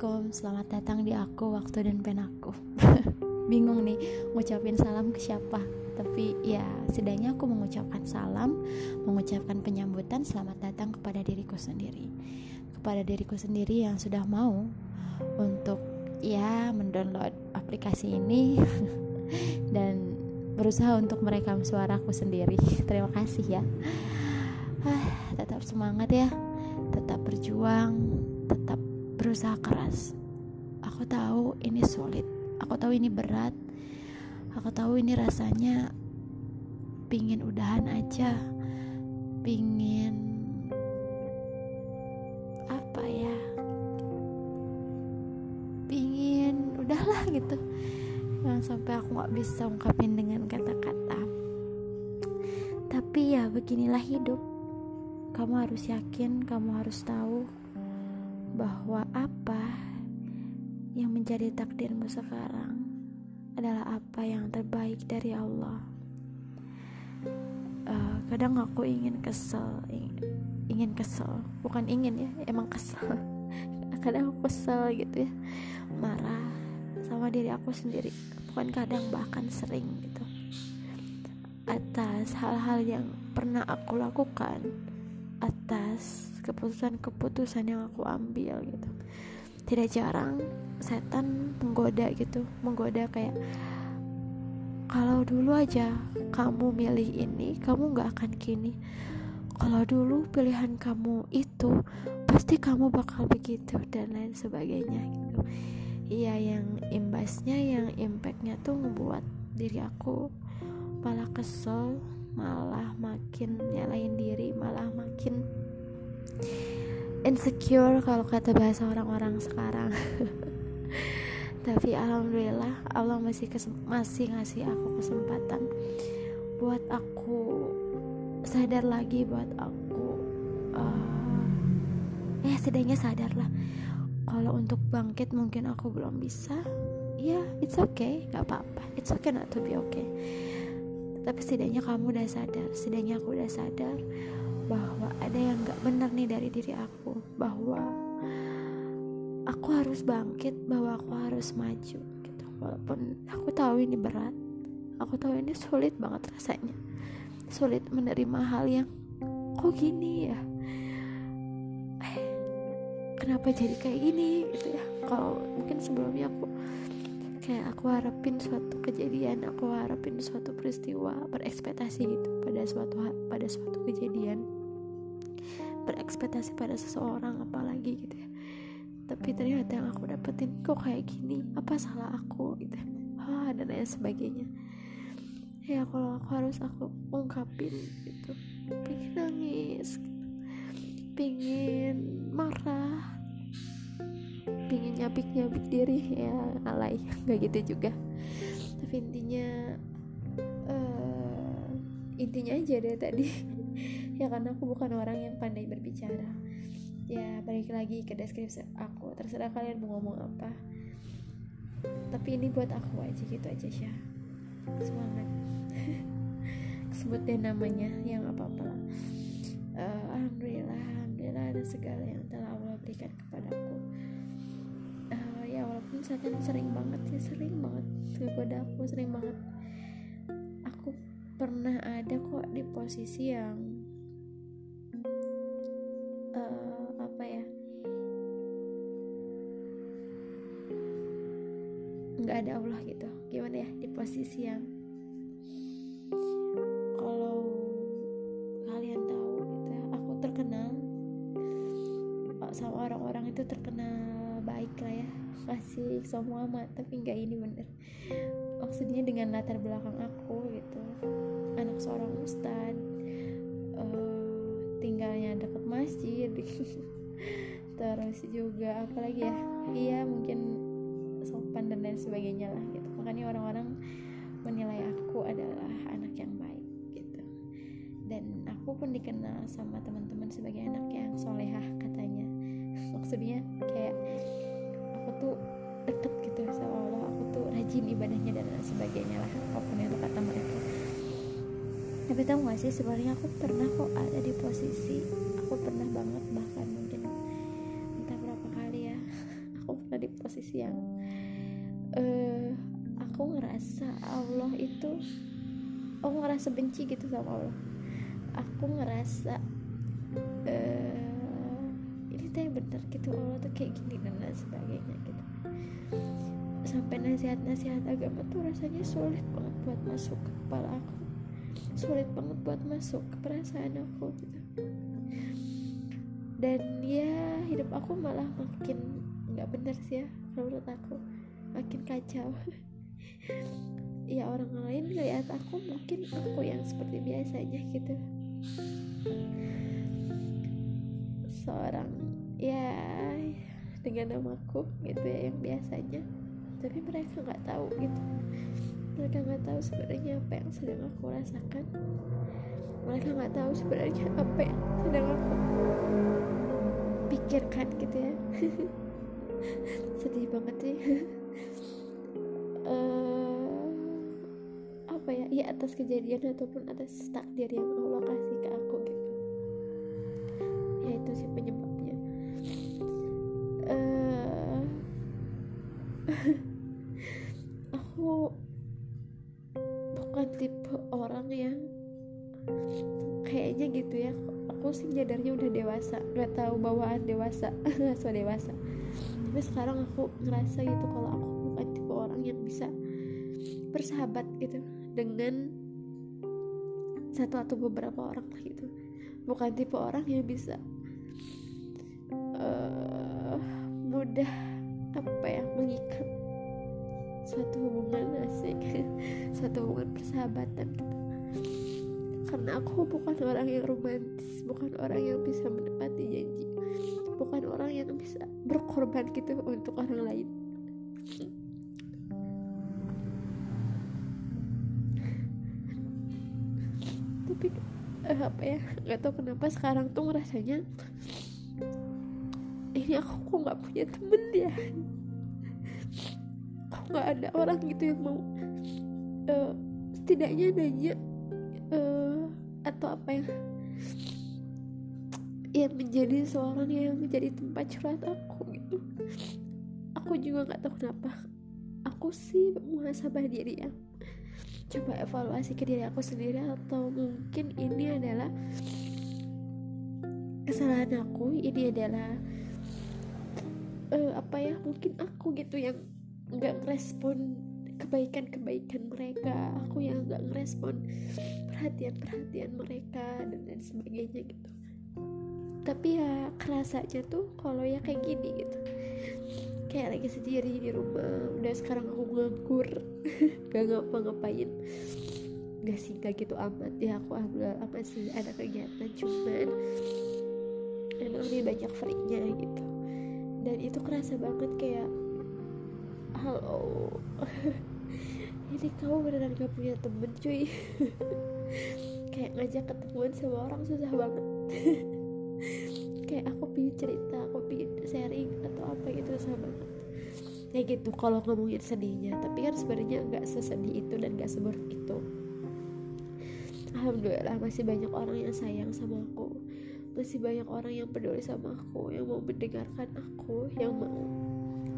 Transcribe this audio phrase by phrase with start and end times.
[0.00, 2.56] Assalamualaikum, selamat datang di aku, waktu dan penaku
[3.52, 4.00] Bingung nih,
[4.32, 5.60] ngucapin salam ke siapa?
[5.92, 8.64] Tapi ya, setidaknya aku mengucapkan salam
[9.04, 12.08] Mengucapkan penyambutan selamat datang kepada diriku sendiri.
[12.80, 14.72] Kepada diriku sendiri yang sudah mau
[15.36, 15.84] Untuk
[16.24, 18.56] ya mendownload aplikasi ini
[19.76, 20.16] Dan
[20.56, 22.56] berusaha untuk merekam suaraku sendiri.
[22.88, 23.62] Terima kasih ya.
[24.80, 26.32] Ah, Tetap semangat ya.
[26.88, 28.00] Tetap berjuang
[28.48, 28.89] Tetap
[29.20, 30.16] berusaha keras.
[30.80, 32.24] Aku tahu ini sulit,
[32.56, 33.52] aku tahu ini berat,
[34.56, 35.92] aku tahu ini rasanya
[37.12, 38.32] pingin udahan aja,
[39.44, 40.16] pingin
[42.72, 43.36] apa ya,
[45.84, 47.60] pingin udahlah gitu.
[48.40, 51.20] Jangan sampai aku nggak bisa ungkapin dengan kata-kata.
[52.88, 54.40] Tapi ya beginilah hidup.
[55.36, 57.59] Kamu harus yakin, kamu harus tahu
[58.60, 59.72] bahwa apa
[60.92, 62.84] yang menjadi takdirmu sekarang
[63.56, 65.80] adalah apa yang terbaik dari Allah.
[67.88, 69.80] Uh, kadang aku ingin kesel,
[70.68, 73.00] ingin, kesel, bukan ingin ya, emang kesel.
[74.04, 75.30] kadang aku kesel gitu ya,
[75.96, 76.52] marah
[77.08, 78.12] sama diri aku sendiri,
[78.52, 80.24] bukan kadang bahkan sering gitu.
[81.64, 84.68] Atas hal-hal yang pernah aku lakukan,
[85.40, 88.90] atas keputusan-keputusan yang aku ambil gitu.
[89.68, 90.40] Tidak jarang
[90.80, 92.48] setan menggoda gitu.
[92.64, 93.36] Menggoda kayak
[94.90, 95.94] kalau dulu aja
[96.34, 98.74] kamu milih ini kamu nggak akan kini
[99.54, 101.84] kalau dulu pilihan kamu itu
[102.24, 105.40] pasti kamu bakal begitu dan lain sebagainya gitu.
[106.10, 109.22] Iya yang imbasnya yang impactnya tuh membuat
[109.54, 110.26] diri aku
[111.06, 112.02] malah kesel
[112.34, 115.44] malah makin nyalain diri malah makin
[117.24, 119.92] insecure kalau kata bahasa orang-orang sekarang.
[121.66, 123.46] Tapi alhamdulillah Allah masih
[123.84, 125.60] masih ngasih aku kesempatan
[126.56, 127.68] buat aku
[128.44, 130.06] sadar lagi buat aku
[130.72, 131.44] uh,
[132.44, 133.48] ya setidaknya sadar lah
[134.24, 136.56] kalau untuk bangkit mungkin aku belum bisa.
[137.20, 138.82] Ya yeah, it's okay nggak apa-apa.
[138.96, 140.08] It's okay not to be okay.
[141.20, 144.00] Tapi setidaknya kamu udah sadar setidaknya aku udah sadar
[144.70, 147.82] bahwa ada yang gak benar nih dari diri aku bahwa
[149.50, 152.46] aku harus bangkit bahwa aku harus maju gitu.
[152.62, 154.30] Walaupun aku tahu ini berat
[155.00, 156.76] aku tahu ini sulit banget rasanya.
[157.50, 158.88] Sulit menerima hal yang
[159.58, 160.38] kok gini ya?
[162.04, 162.16] Eh,
[163.18, 164.46] kenapa jadi kayak gini?
[164.54, 164.84] Gitu ya.
[165.08, 166.46] Kalau mungkin sebelumnya aku
[167.40, 172.94] kayak aku harapin suatu kejadian aku harapin suatu peristiwa berekspektasi gitu pada suatu
[173.26, 174.44] pada suatu kejadian
[175.86, 178.28] berekspektasi pada seseorang apalagi gitu ya.
[179.10, 181.42] Tapi ternyata yang aku dapetin kok kayak gini?
[181.58, 182.54] Apa salah aku?
[182.60, 182.78] gitu
[183.30, 184.46] ah dan lain sebagainya.
[185.68, 188.32] Ya kalau aku harus aku ungkapin gitu.
[188.86, 190.00] Pengen nangis
[191.14, 193.20] pengen marah
[194.70, 196.26] pengen nyapik nyapik diri.
[196.26, 196.34] Ya
[196.66, 196.98] alay.
[197.26, 197.90] Nggak gitu juga.
[198.80, 199.48] Tapi intinya
[200.70, 201.68] uh,
[202.18, 203.26] intinya aja deh tadi
[204.20, 206.28] ya karena aku bukan orang yang pandai berbicara.
[207.08, 209.16] Ya balik lagi ke deskripsi aku.
[209.16, 210.52] Terserah kalian mau ngomong apa.
[212.12, 213.88] Tapi ini buat aku aja gitu aja sih
[214.78, 215.24] semangat.
[217.00, 218.68] Sebut namanya yang apa apa
[219.80, 223.76] uh, alhamdulillah alhamdulillah ada segala yang telah Allah berikan kepadaku.
[225.10, 227.86] Uh, ya walaupun setan sering banget ya sering banget.
[228.20, 229.36] Kepada aku sering banget.
[230.68, 230.92] Aku
[231.40, 233.79] pernah ada kok di posisi yang
[242.30, 243.08] nggak ada Allah gitu.
[243.32, 243.68] Gimana ya?
[243.80, 244.62] Di posisi yang
[246.94, 247.42] kalau
[248.70, 250.70] kalian tahu gitu ya aku terkenal
[252.50, 255.10] sama orang-orang itu terkenal baik lah ya.
[255.50, 257.66] Kasih semua amat tapi nggak ini bener.
[258.62, 260.82] Maksudnya dengan latar belakang aku gitu.
[261.58, 262.89] Anak seorang ustad uh, tinggalnya dekat
[265.70, 266.30] masjid.
[267.78, 269.34] Terus juga apalagi ya?
[269.70, 270.38] Iya mungkin
[271.22, 272.88] sopan dan lain sebagainya lah gitu.
[272.98, 273.78] Makanya orang-orang
[274.42, 277.22] menilai aku adalah anak yang baik gitu.
[278.10, 282.26] Dan aku pun dikenal sama teman-teman sebagai anak yang solehah katanya.
[282.98, 283.94] Maksudnya kayak
[285.00, 285.34] aku tuh
[285.88, 289.96] deket gitu sama Allah aku tuh rajin ibadahnya dan lain sebagainya lah apa pun itu
[289.96, 290.56] kata mereka.
[292.10, 294.98] Tapi tahu gak sih sebenarnya aku pernah kok ada di posisi
[300.54, 300.74] yang
[301.94, 302.50] uh,
[303.00, 305.00] aku ngerasa Allah itu
[306.00, 307.56] aku ngerasa benci gitu sama Allah.
[308.38, 309.36] Aku ngerasa
[310.46, 311.64] uh,
[312.08, 315.22] ini teh bener gitu Allah tuh kayak gini dan lain sebagainya gitu.
[316.64, 320.94] Sampai nasihat-nasihat agama tuh rasanya sulit banget buat masuk ke kepala aku.
[321.74, 324.40] Sulit banget buat masuk ke perasaan aku gitu.
[326.40, 328.80] Dan ya hidup aku malah makin
[329.36, 330.96] nggak bener sih ya menurut aku
[331.54, 332.30] makin kacau.
[334.10, 337.94] Ya orang lain ngeliat aku mungkin aku yang seperti biasanya gitu.
[341.46, 341.86] Seorang
[342.34, 342.74] ya
[343.86, 346.02] dengan namaku gitu ya yang biasanya.
[346.58, 348.02] Tapi mereka nggak tahu gitu.
[348.98, 351.64] Mereka nggak tahu sebenarnya apa yang sedang aku rasakan.
[352.90, 355.34] Mereka nggak tahu sebenarnya apa yang sedang aku
[357.10, 358.14] pikirkan gitu ya
[360.00, 360.76] sedih banget sih.
[362.64, 363.68] Uh,
[364.96, 365.26] apa ya?
[365.28, 369.04] Ya atas kejadian ataupun atas takdir yang Allah kasih ke aku gitu.
[370.88, 371.96] Ya itu sih penyebabnya.
[373.68, 374.64] Uh,
[377.76, 378.32] aku
[380.00, 381.56] bukan tipe orang yang
[383.28, 384.12] kayaknya gitu ya.
[384.48, 386.00] Aku sih nyadarnya udah dewasa.
[386.16, 387.52] Nggak tahu bawaan dewasa.
[388.00, 388.56] So dewasa
[389.30, 392.66] tapi sekarang aku ngerasa gitu kalau aku bukan tipe orang yang bisa
[393.70, 394.58] bersahabat gitu
[394.98, 395.54] dengan
[397.14, 398.66] satu atau beberapa orang lah gitu.
[399.30, 400.58] Bukan tipe orang yang bisa
[402.10, 403.38] uh,
[403.86, 404.26] mudah
[404.98, 406.10] apa ya mengikat
[407.22, 408.58] suatu hubungan asik
[409.38, 410.96] suatu hubungan persahabatan gitu.
[412.26, 416.50] Karena aku bukan orang yang romantis bukan orang yang bisa menepati janji
[417.20, 420.28] bukan orang yang bisa berkorban gitu untuk orang lain.
[427.28, 427.46] Tapi
[428.08, 430.64] uh, apa ya nggak tahu kenapa sekarang tuh rasanya
[432.72, 434.52] ini aku kok nggak punya temen ya?
[436.72, 438.16] Kok nggak ada orang gitu yang mau
[439.28, 439.52] uh,
[439.92, 440.94] setidaknya nanya
[441.68, 442.24] uh,
[442.64, 443.28] atau apa yang
[445.50, 448.78] yang menjadi seorang yang menjadi tempat curhat aku gitu.
[449.98, 451.10] Aku juga nggak tahu kenapa.
[451.86, 453.70] Aku sih muhasabah diri ya
[454.70, 458.30] coba evaluasi ke diri aku sendiri atau mungkin ini adalah
[460.46, 461.34] kesalahan aku.
[461.42, 462.14] Ini adalah
[463.90, 465.74] uh, apa ya mungkin aku gitu yang
[466.30, 467.34] nggak ngerespon
[467.82, 469.34] kebaikan-kebaikan mereka.
[469.66, 470.86] Aku yang nggak ngerespon
[471.50, 474.59] perhatian-perhatian mereka dan lain sebagainya gitu
[475.70, 478.58] tapi ya kerasanya tuh kalau ya kayak gini gitu.
[479.70, 481.30] Kayak lagi sendiri di rumah.
[481.38, 482.68] Udah sekarang aku nganggur.
[483.54, 484.50] Gak ngapa-ngapain
[485.60, 486.72] gak sih gak gitu amat.
[486.80, 488.90] Ya aku alhamdulillah masih ada kegiatan.
[488.96, 489.48] Cuman
[490.98, 492.64] emang lebih banyak free-nya gitu.
[493.46, 494.88] Dan itu kerasa banget kayak
[496.24, 496.90] halo.
[498.56, 500.50] Ini kamu beneran gak punya temen cuy?
[502.10, 504.26] Kayak ngajak ketemuan sama orang susah banget
[506.10, 509.46] kayak aku pingin cerita aku pingin sharing atau apa gitu sama
[510.50, 512.18] kayak gitu kalau ngomongin sedihnya.
[512.18, 514.98] Tapi kan sebenarnya nggak sesedih itu dan nggak seburuk itu.
[516.74, 519.30] Alhamdulillah masih banyak orang yang sayang sama aku.
[519.94, 523.94] Masih banyak orang yang peduli sama aku yang mau mendengarkan aku yang mau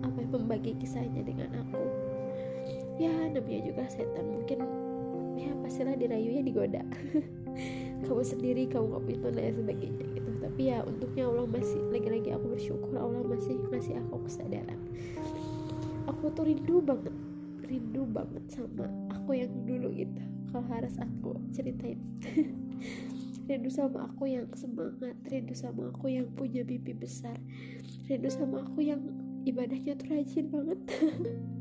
[0.05, 1.85] apa yang membagi kisahnya dengan aku.
[3.01, 4.29] Ya namanya juga setan.
[4.29, 4.61] Mungkin
[5.41, 6.85] ya pastilah dirayu ya digoda.
[8.05, 10.12] Kamu sendiri kamu gak punya dan sebagainya
[10.53, 14.77] tapi ya untuknya Allah masih lagi-lagi aku bersyukur Allah masih ngasih aku kesadaran.
[16.05, 17.17] Aku tuh rindu banget
[17.65, 20.21] rindu banget sama aku yang dulu gitu.
[20.53, 21.97] Kalau harus aku ceritain
[23.49, 27.41] rindu sama aku yang semangat rindu sama aku yang punya mimpi besar
[28.13, 29.01] rindu sama aku yang
[29.49, 30.81] ibadahnya tuh rajin banget.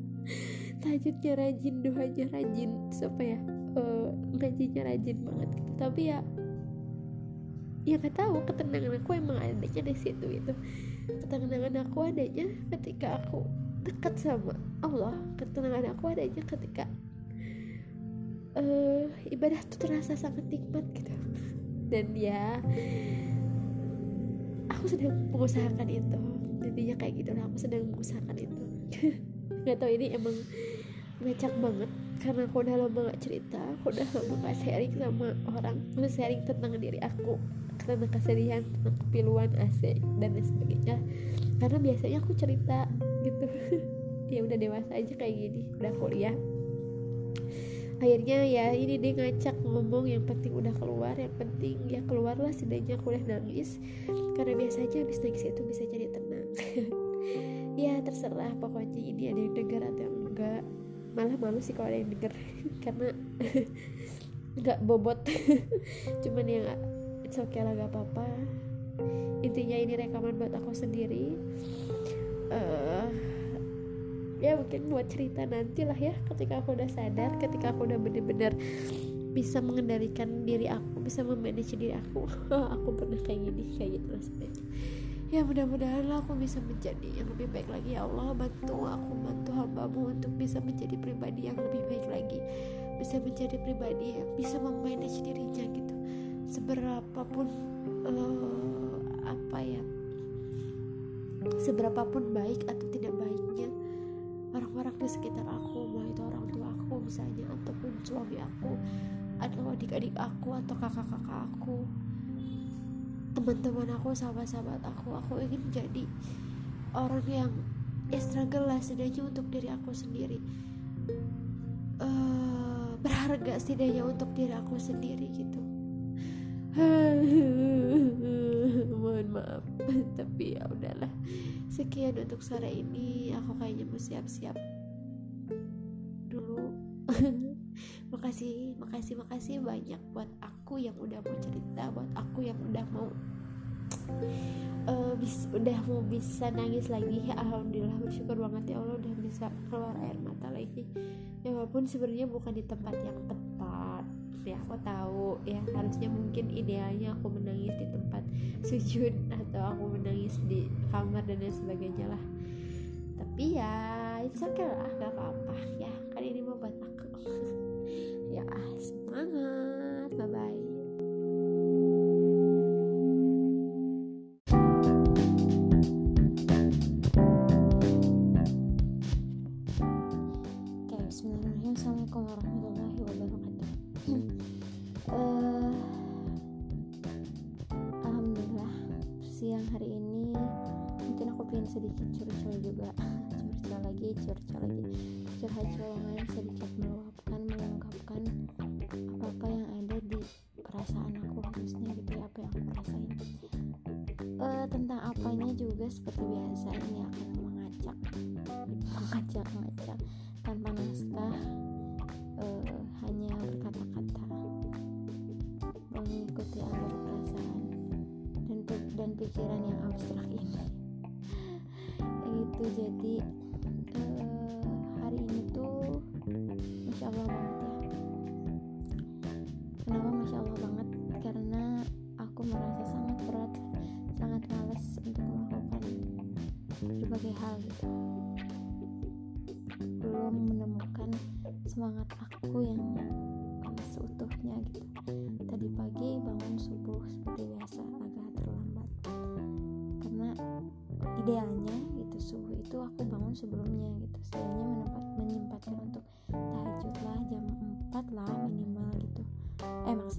[0.83, 3.39] Tajudnya rajin doanya rajin supaya
[3.79, 5.71] uh, ngajinya rajin banget gitu.
[5.79, 6.19] Tapi ya
[7.81, 10.53] ya gak tahu ketenangan aku emang adanya di situ itu
[11.09, 12.45] ketenangan aku adanya
[12.77, 13.41] ketika aku
[13.81, 14.53] dekat sama
[14.85, 15.17] Allah.
[15.37, 16.85] Ketenangan aku adanya ketika
[18.57, 21.13] uh, ibadah tuh terasa sangat nikmat gitu.
[21.91, 22.61] Dan ya
[24.71, 26.19] aku sedang mengusahakan itu.
[26.61, 28.63] Intinya kayak gitu aku sedang mengusahakan itu.
[29.65, 30.37] Nggak tahu ini emang
[31.21, 31.89] ngecak banget.
[32.21, 35.77] Karena aku udah lama gak cerita aku udah lama gak sharing sama orang.
[36.05, 37.41] Sharing tentang diri aku
[37.85, 40.95] tentang kesedihan tentang kepiluan asik dan lain sebagainya.
[41.61, 42.89] Karena biasanya aku cerita
[43.25, 43.47] gitu.
[44.31, 46.31] Ya udah dewasa aja kayak gini udah kuliah.
[47.99, 52.95] Akhirnya ya ini dia ngacak ngomong yang penting udah keluar yang penting ya keluarlah setidaknya
[52.95, 53.75] aku udah nangis.
[54.39, 56.47] Karena biasanya habis nangis itu bisa jadi tenang.
[57.79, 60.61] Ya terserah pokoknya ini ada yang denger atau enggak.
[61.15, 62.31] Malah malu sih kalau ada yang denger.
[62.83, 63.11] Karena
[64.59, 65.19] nggak bobot.
[66.23, 66.67] Cuman yang
[67.31, 68.27] it's okay lah gak apa-apa.
[69.39, 71.39] Intinya ini rekaman buat aku sendiri.
[72.51, 73.07] Uh,
[74.43, 78.51] ya mungkin buat cerita nanti lah ya ketika aku udah sadar ketika aku udah bener-bener
[79.31, 82.27] bisa mengendalikan diri aku bisa memanage diri aku.
[82.75, 84.63] Aku pernah kayak gini kayak gitu sebenarnya.
[85.31, 87.95] Ya mudah-mudahan lah aku bisa menjadi yang lebih baik lagi.
[87.95, 92.43] Ya Allah bantu aku bantu hambamu untuk bisa menjadi pribadi yang lebih baik lagi.
[92.99, 96.00] Bisa menjadi pribadi yang bisa memanage dirinya gitu
[96.51, 97.47] seberapapun
[98.03, 99.83] uh, apa ya
[101.63, 103.71] seberapapun baik atau tidak baiknya
[104.51, 108.75] orang-orang di sekitar aku mau itu orang tua aku misalnya ataupun suami aku
[109.39, 111.87] atau adik-adik aku atau kakak-kakak aku
[113.31, 116.03] teman-teman aku sahabat-sahabat aku aku ingin jadi
[116.91, 117.51] orang yang
[118.11, 120.43] ya struggle lah setidaknya untuk diri aku sendiri.
[121.95, 125.70] Uh, berharga setidaknya untuk diri aku sendiri gitu
[130.15, 131.11] tapi ya udahlah.
[131.71, 133.31] Sekian untuk sore ini.
[133.35, 134.55] Aku kayaknya mau siap-siap
[136.31, 136.71] dulu.
[138.11, 143.07] Makasih makasih makasih banyak buat aku yang udah mau cerita buat aku yang udah mau
[144.87, 147.31] uh, bis, udah mau bisa nangis lagi.
[147.31, 150.83] Alhamdulillah bersyukur banget ya Allah udah bisa keluar air mata lagi.
[151.41, 154.00] Ya walaupun sebenarnya bukan di tempat yang tepat
[154.45, 155.27] ya aku tahu.
[155.45, 158.23] Ya harusnya mungkin idealnya aku menangis di tempat
[158.65, 162.23] sujud atau aku menangis di kamar dan lain sebagainya lah.
[163.21, 163.75] Tapi ya
[164.25, 165.55] it's okay lah gak apa-apa.
[165.77, 167.05] Ya kan ini mau buat aku.
[168.31, 168.47] Ya
[168.79, 170.15] semangat.
[170.15, 170.70] Bye bye
[219.31, 220.50] pikiran yang abstrak ini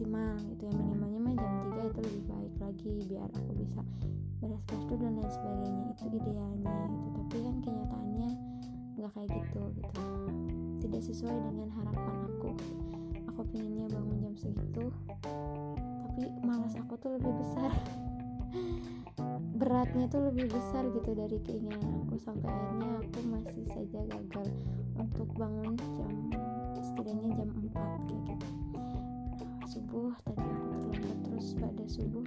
[0.02, 0.74] maksimal gitu ya.
[0.74, 3.80] Minimalnya mah jam 3 itu lebih baik lagi biar aku bisa
[4.42, 5.84] beres-beres dulu dan lain sebagainya.
[5.94, 7.08] Itu idealnya gitu.
[7.22, 8.30] Tapi kan kenyataannya
[8.98, 10.02] nggak kayak gitu gitu.
[10.82, 12.50] Tidak sesuai dengan harapan aku.
[13.30, 14.90] Aku pinginnya bangun jam segitu
[16.02, 17.70] tapi malas aku tuh lebih besar.
[19.62, 22.18] Beratnya tuh lebih besar gitu dari keinginan aku.
[22.18, 24.50] Sampai akhirnya aku masih saja gagal
[24.98, 26.10] untuk bangun jam
[26.82, 28.61] setidaknya jam 4 kayak gitu
[29.66, 32.24] subuh tadi aku terlambat terus pada subuh.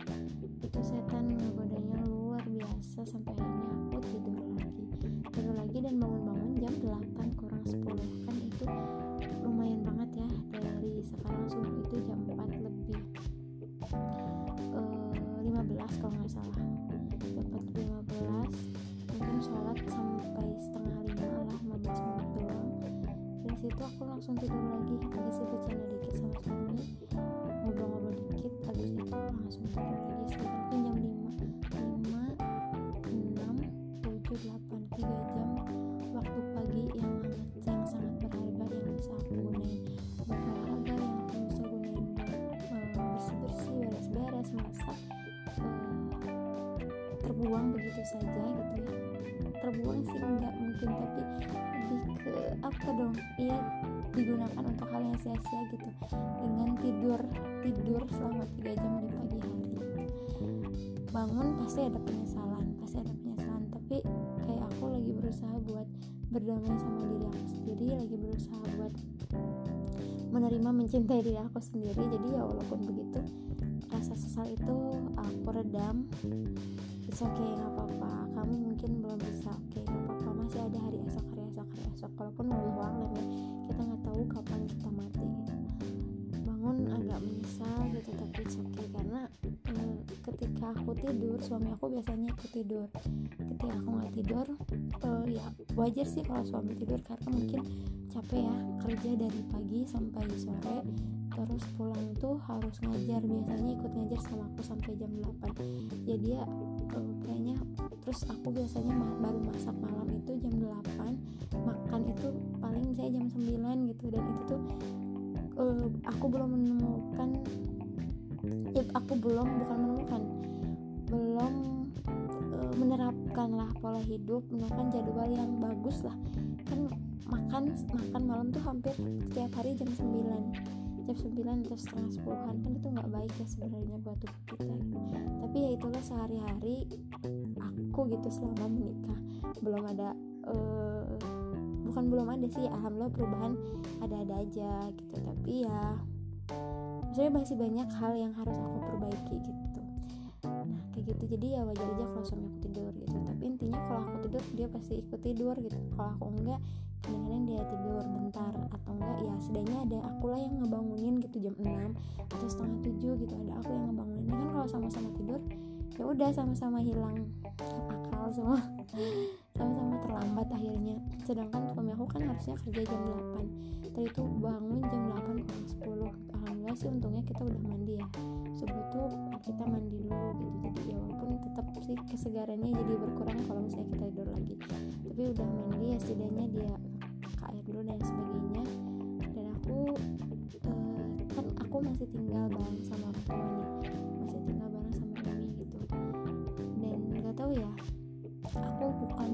[0.64, 4.84] Itu setan ngegodanya luar biasa sampai akhirnya aku tidur lagi.
[5.36, 6.95] Tidur lagi dan bangun-bangun jam 8
[47.96, 48.92] begitu saja gitu ya.
[49.64, 51.22] Terbuang sih enggak mungkin tapi
[51.80, 53.16] lebih ke apa dong?
[53.40, 53.60] Iya
[54.12, 55.90] digunakan untuk hal yang sia-sia gitu.
[56.44, 57.20] Dengan tidur
[57.64, 59.84] tidur selama tiga jam di pagi hari gitu.
[61.16, 63.64] bangun pasti ada penyesalan pasti ada penyesalan.
[63.72, 63.98] Tapi
[64.44, 65.88] kayak aku lagi berusaha buat
[66.36, 68.94] berdamai sama diri aku sendiri lagi berusaha buat
[70.36, 72.02] menerima mencintai diri aku sendiri.
[72.12, 73.24] Jadi ya walaupun begitu
[73.88, 74.76] rasa sesal itu
[75.16, 76.04] aku redam
[77.06, 78.12] it's okay nggak apa-apa.
[78.34, 79.54] Kamu mungkin belum bisa.
[79.54, 80.30] Oke okay, apa-apa.
[80.42, 82.12] Masih ada hari esok hari esok hari esok.
[82.18, 83.24] Walaupun mau alam ya
[83.70, 85.54] kita nggak tahu kapan kita mati gitu.
[86.46, 88.86] Bangun agak menyesal gitu tapi it's okay.
[88.90, 89.94] Karena eh,
[90.26, 92.88] ketika aku tidur suami aku biasanya ikut tidur.
[93.38, 94.46] Ketika aku nggak tidur
[95.06, 95.46] eh, ya
[95.78, 97.00] wajar sih kalau suami tidur.
[97.06, 97.62] Karena mungkin
[98.10, 100.80] capek ya kerja dari pagi sampai sore.
[101.36, 103.22] Terus pulang itu harus ngajar.
[103.22, 106.46] Biasanya ikut ngajar sama aku sampai jam 8 jadi ya
[106.94, 107.58] uh, kayaknya
[108.06, 111.18] terus aku biasanya baru masak malam itu jam 8
[111.66, 112.28] makan itu
[112.62, 114.06] paling misalnya jam 9 gitu.
[114.14, 114.62] Dan itu tuh
[115.58, 117.30] uh, aku belum menemukan
[118.76, 120.22] ya, aku belum bukan menemukan
[121.10, 121.54] belum
[122.54, 126.16] uh, menerapkan lah pola hidup menerapkan jadwal yang bagus lah.
[126.70, 126.94] Kan
[127.26, 128.94] makan makan malam tuh hampir
[129.32, 132.56] setiap hari jam 9 jam 9 atau setengah sepuluhan.
[132.66, 134.76] Kan itu nggak baik ya sebenarnya buat tubuh kita
[135.56, 136.84] tapi ya itulah sehari-hari
[137.64, 139.20] aku gitu selama menikah
[139.64, 140.12] belum ada
[140.52, 141.16] uh,
[141.88, 143.54] bukan belum ada sih alhamdulillah perubahan
[144.04, 145.16] ada-ada aja gitu.
[145.16, 145.96] Tapi ya
[147.08, 149.65] maksudnya masih banyak hal yang harus aku perbaiki gitu
[151.06, 151.24] gitu.
[151.30, 153.18] Jadi ya wajar aja kalau suami aku tidur gitu.
[153.22, 155.78] Tapi intinya kalau aku tidur dia pasti ikut tidur gitu.
[155.96, 156.60] Kalau aku enggak
[157.06, 161.56] kadang-kadang dia tidur bentar atau enggak ya setidaknya ada aku lah yang ngebangunin gitu jam
[161.62, 161.94] 6
[162.34, 163.34] atau setengah 7 gitu.
[163.46, 164.26] Ada aku yang ngebangunin.
[164.34, 165.42] Kan kalau sama-sama tidur
[165.96, 167.18] ya udah sama-sama hilang
[167.88, 168.60] akal semua.
[169.56, 170.98] Sama-sama terlambat akhirnya.
[171.24, 176.36] Sedangkan suami aku kan harusnya kerja jam 8 tadi itu bangun jam 8 kurang 10
[176.36, 178.08] alhamdulillah sih untungnya kita udah mandi ya
[178.56, 179.08] subuh tuh
[179.44, 180.58] kita mandi dulu gitu.
[180.64, 184.56] Jadi ya walaupun tetap sih kesegarannya jadi berkurang kalau misalnya kita tidur lagi.
[185.06, 186.74] Tapi udah mandi ya setidaknya dia
[187.22, 188.64] pakai air dulu dan sebagainya.
[189.36, 189.78] Dan aku
[190.72, 191.04] uh,
[191.36, 193.68] kan aku masih tinggal bareng sama orang tuanya
[194.24, 195.78] masih tinggal bareng sama mami gitu.
[196.80, 197.72] Dan nggak tahu ya
[198.56, 199.32] aku bukan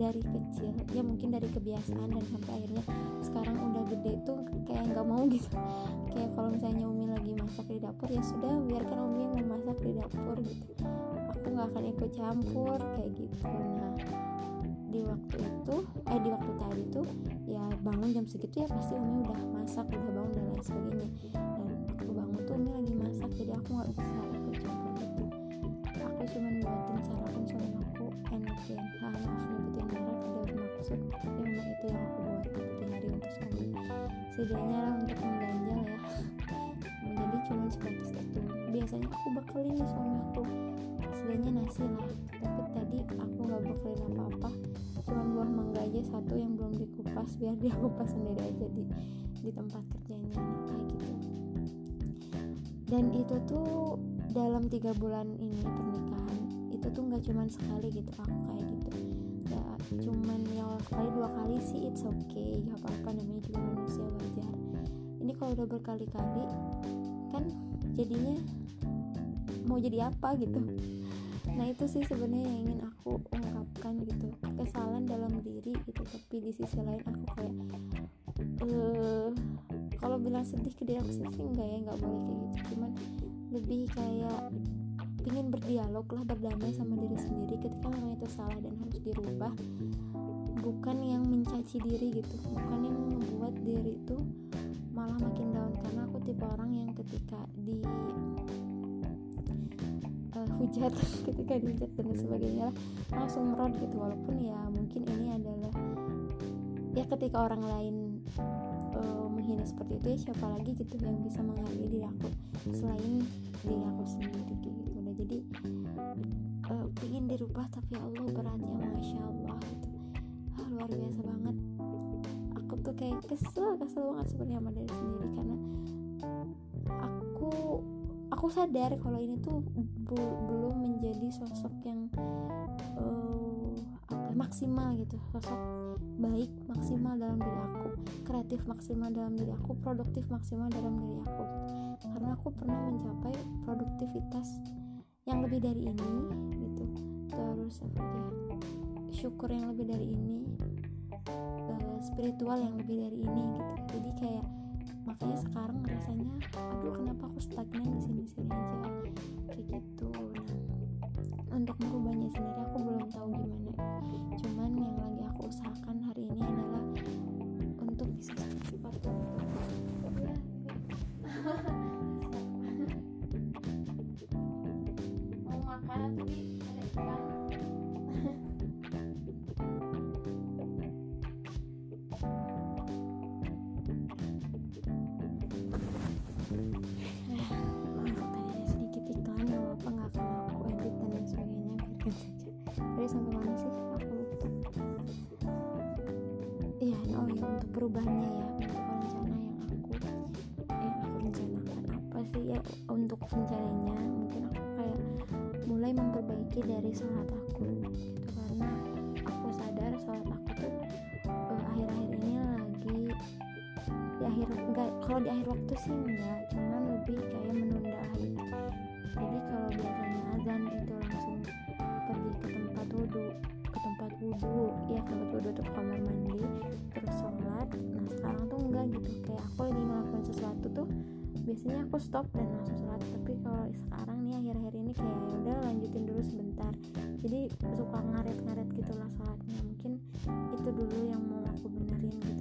[0.00, 2.84] dari kecil ya mungkin dari kebiasaan dan sampai akhirnya
[3.20, 5.48] sekarang udah gede tuh kayak nggak mau gitu.
[6.10, 9.92] Kayak kalau misalnya Umi lagi masak di dapur ya sudah biarkan Umi yang memasak di
[9.94, 10.64] dapur gitu.
[11.36, 13.44] Aku nggak akan ikut campur kayak gitu.
[13.46, 13.94] Nah
[14.90, 17.06] di waktu itu eh di waktu tadi tuh
[17.46, 21.08] ya bangun jam segitu ya pasti Umi udah masak udah bangun dan lain sebagainya.
[21.36, 25.24] Dan waktu bangun tuh Umi lagi masak jadi aku nggak bisa ikut campur gitu.
[26.00, 27.19] Aku cuma buatin aku
[28.68, 33.06] ya nah, maaf nyebutin merek tidak bermaksud tapi memang itu yang aku buat di hari
[33.08, 33.70] untuk suami
[34.40, 35.98] setidaknya lah untuk mengganjal ya.
[37.04, 38.40] Menjadi cuma sebatas itu.
[38.72, 40.42] Biasanya aku bekelin nih suami aku.
[41.12, 42.10] Setidaknya nasi lah.
[42.40, 44.50] Tapi tadi aku nggak bekelin apa-apa.
[45.04, 48.84] Cuma buah mangga aja satu yang belum dikupas biar dia kupas sendiri aja di
[49.44, 50.32] di tempat kerjanya.
[50.40, 51.12] Nah, kayak gitu.
[52.88, 54.00] Dan itu tuh
[54.32, 56.09] dalam tiga bulan ini pernikahan
[56.80, 58.88] itu tuh nggak cuman sekali gitu aku kayak gitu.
[59.44, 62.64] Nggak cuman ya sekali dua kali sih it's okay.
[62.64, 64.54] Gak apa-apa namanya juga manusia wajar.
[65.20, 66.44] Ini kalau udah berkali-kali
[67.28, 67.44] kan
[67.92, 68.34] jadinya
[69.68, 70.56] mau jadi apa gitu.
[71.52, 74.32] Nah itu sih sebenarnya yang ingin aku ungkapkan gitu.
[74.56, 77.54] Kesalahan dalam diri gitu tapi di sisi lain aku kayak
[78.64, 79.28] uh,
[80.00, 82.56] kalau bilang sedih ke diri aku sendiri enggak ya nggak boleh kayak gitu.
[82.72, 82.90] Cuman
[83.52, 84.48] lebih kayak
[85.26, 89.52] ingin berdialog lah berdamai sama diri sendiri ketika memang itu salah dan harus dirubah.
[90.60, 94.16] Bukan yang mencaci diri gitu bukan yang membuat diri itu
[94.92, 95.72] malah makin down.
[95.80, 97.80] Karena aku tipe orang yang ketika di
[100.36, 100.92] uh, hujat
[101.28, 102.76] ketika dihujat dan sebagainya lah
[103.12, 103.96] langsung merod gitu.
[103.96, 105.72] Walaupun ya mungkin ini adalah
[106.94, 107.96] ya ketika orang lain
[108.98, 112.28] uh, menghina seperti itu ya siapa lagi gitu yang bisa menghargai diri aku
[112.74, 113.22] selain
[113.62, 114.79] diri aku sendiri gitu
[115.30, 115.46] jadi
[116.74, 119.88] uh, ingin dirubah tapi ya Allah beratnya masya Allah gitu.
[120.58, 121.56] Ah, luar biasa banget.
[122.58, 125.56] Aku tuh kayak kesel kesel banget sebenarnya sama diri sendiri karena
[126.98, 127.50] aku
[128.34, 129.62] aku sadar kalau ini tuh
[130.10, 132.10] belum menjadi sosok yang
[132.98, 133.70] uh,
[134.10, 135.14] apa maksimal gitu.
[135.30, 135.60] Sosok
[136.18, 137.88] baik maksimal dalam diri aku
[138.26, 141.44] kreatif maksimal dalam diri aku produktif maksimal dalam diri aku.
[142.02, 144.79] Karena aku pernah mencapai produktivitas
[145.28, 146.12] yang lebih dari ini
[146.64, 146.84] gitu.
[147.28, 148.24] Terus apa ya?
[149.12, 150.38] Syukur yang lebih dari ini
[151.68, 153.72] uh, spiritual yang lebih dari ini gitu.
[154.00, 154.46] Jadi kayak
[155.04, 158.90] makanya sekarang rasanya aduh kenapa aku stagnan di sini sini aja?
[159.52, 160.08] Kayak gitu.
[160.08, 160.48] Nah
[161.52, 163.72] untuk merubahnya sendiri aku belum tahu gimana.
[164.40, 166.84] Cuman yang lagi aku usahakan hari ini adalah
[167.84, 169.36] untuk bisa seperti mau
[176.00, 177.29] makan tapi ada ikan maaf
[215.20, 218.44] kalau di akhir waktu sih enggak cuman lebih kayak menunda gitu
[219.12, 221.36] jadi kalau biasanya azan itu langsung
[222.08, 223.24] pergi ke tempat wudhu
[223.68, 226.40] ke tempat wudhu ya ke tempat wudhu tuh kamar mandi
[226.96, 227.68] terus sholat.
[227.68, 230.88] Nah sekarang tuh enggak gitu kayak aku lagi ngelakuin sesuatu tuh
[231.44, 233.00] biasanya aku stop dan langsung sholat.
[233.04, 236.72] Tapi kalau sekarang nih akhir-akhir ini kayak ya udah lanjutin dulu sebentar.
[237.20, 237.40] Jadi
[237.76, 239.58] suka ngaret-ngaret gitulah sholatnya.
[239.68, 239.92] Mungkin
[240.56, 242.39] itu dulu yang mau aku benerin gitu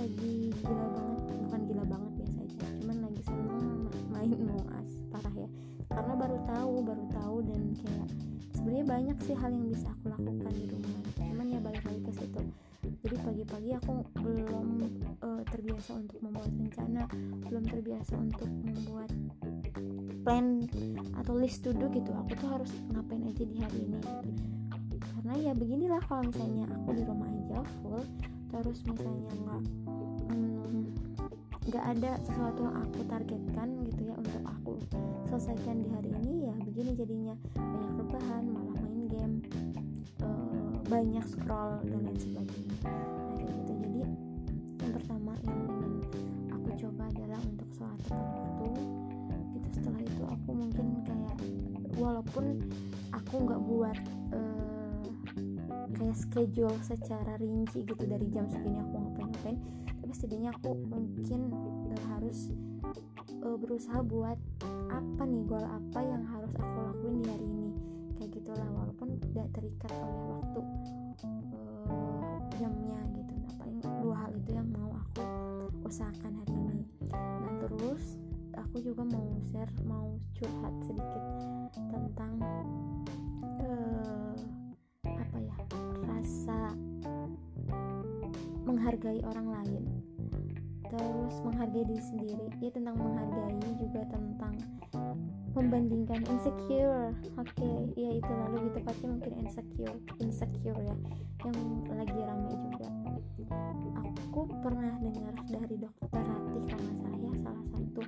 [0.00, 0.32] lagi
[0.64, 3.68] gila banget bukan gila banget biasa aja cuman lagi seneng
[4.08, 5.48] main moas parah ya.
[5.90, 8.08] Karena baru tahu baru tahu dan kayak
[8.54, 11.02] sebenarnya banyak sih hal yang bisa aku lakukan di rumah.
[11.18, 12.40] Cuman ya balik lagi ke situ.
[13.00, 14.68] Jadi pagi-pagi aku belum
[15.24, 17.02] uh, terbiasa untuk membuat rencana
[17.48, 19.10] belum terbiasa untuk membuat
[20.24, 20.68] plan
[21.16, 22.12] atau list to do gitu.
[22.12, 24.28] Aku tuh harus ngapain aja di hari ini gitu.
[25.16, 28.04] Karena ya beginilah kalau misalnya aku di rumah aja full
[28.50, 29.62] terus misalnya nggak
[31.68, 34.74] nggak ada sesuatu yang aku targetkan gitu ya untuk aku
[35.28, 37.34] selesaikan di hari ini ya begini jadinya.
[37.52, 39.34] Banyak rebahan malah main game
[40.24, 42.76] uh, banyak scroll dan lain sebagainya.
[42.88, 43.72] Nah kayak gitu.
[43.76, 43.98] Jadi
[44.80, 45.94] yang pertama yang ingin
[46.48, 48.68] aku coba adalah untuk sholat tepat waktu.
[49.52, 51.36] Gitu setelah itu aku mungkin kayak
[52.00, 52.44] walaupun
[53.12, 53.98] aku nggak buat
[54.32, 55.04] uh,
[55.92, 59.58] kayak schedule secara rinci gitu dari jam segini aku ngapain-ngapain
[60.10, 62.50] tapi setidaknya aku mungkin uh, harus
[63.46, 64.34] uh, berusaha buat
[64.90, 67.70] apa nih goal apa yang harus aku lakuin di hari ini.
[68.18, 70.60] Kayak gitulah walaupun tidak terikat oleh waktu
[71.94, 73.32] uh, jamnya gitu.
[73.38, 75.22] Nah paling dua hal itu yang mau aku
[75.86, 76.82] usahakan hari ini.
[77.14, 78.18] Nah terus
[78.58, 81.24] aku juga mau share mau curhat sedikit
[81.86, 82.34] tentang
[83.62, 84.34] uh,
[85.06, 85.58] apa ya
[86.02, 86.74] rasa
[88.64, 89.82] menghargai orang lain.
[90.90, 92.46] Terus menghargai diri sendiri.
[92.58, 94.54] Ya tentang menghargai juga tentang
[95.54, 97.10] membandingkan insecure.
[97.34, 100.96] Oke okay, ya itu lalu lebih tepatnya mungkin insecure insecure ya.
[101.42, 101.58] Yang
[101.90, 102.88] lagi ramai juga.
[104.30, 108.00] Aku pernah dengar dari dokter Ratih kalau salah ya salah satu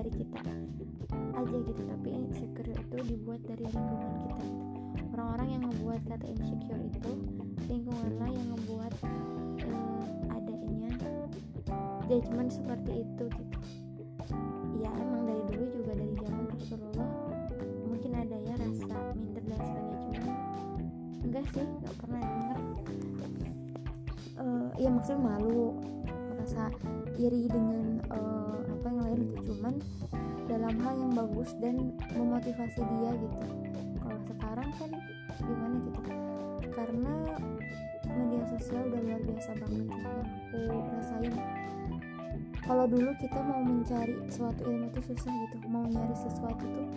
[0.00, 0.40] dari kita
[1.36, 1.82] aja gitu.
[1.84, 4.72] Tapi insecure itu dibuat dari lingkungan kita gitu.
[5.12, 7.12] Orang-orang yang membuat kata insecure itu
[7.68, 10.90] lingkunganlah yang membuat uh, adanya
[12.08, 13.58] judgement seperti itu gitu.
[14.80, 17.12] Ya emang dari dulu juga dari zaman Rasulullah
[17.84, 20.00] mungkin ada ya rasa minder dan sebagainya.
[20.00, 20.32] Cuman
[21.28, 22.58] enggak sih nggak pernah denger.
[24.40, 25.76] Uh, ya maksudnya malu
[26.50, 26.74] merasa
[27.14, 29.38] iri dengan uh, apa yang lain itu.
[29.54, 29.74] Cuman
[30.50, 33.38] dalam hal yang bagus dan memotivasi dia gitu.
[34.02, 34.90] Kalau sekarang kan
[35.38, 36.00] gimana gitu?
[36.74, 37.14] Karena
[38.10, 39.98] media sosial udah luar biasa banget ya
[40.58, 41.34] yang aku rasain.
[42.66, 45.56] Kalau dulu kita mau mencari suatu ilmu tuh susah gitu.
[45.70, 46.88] Mau nyari sesuatu tuh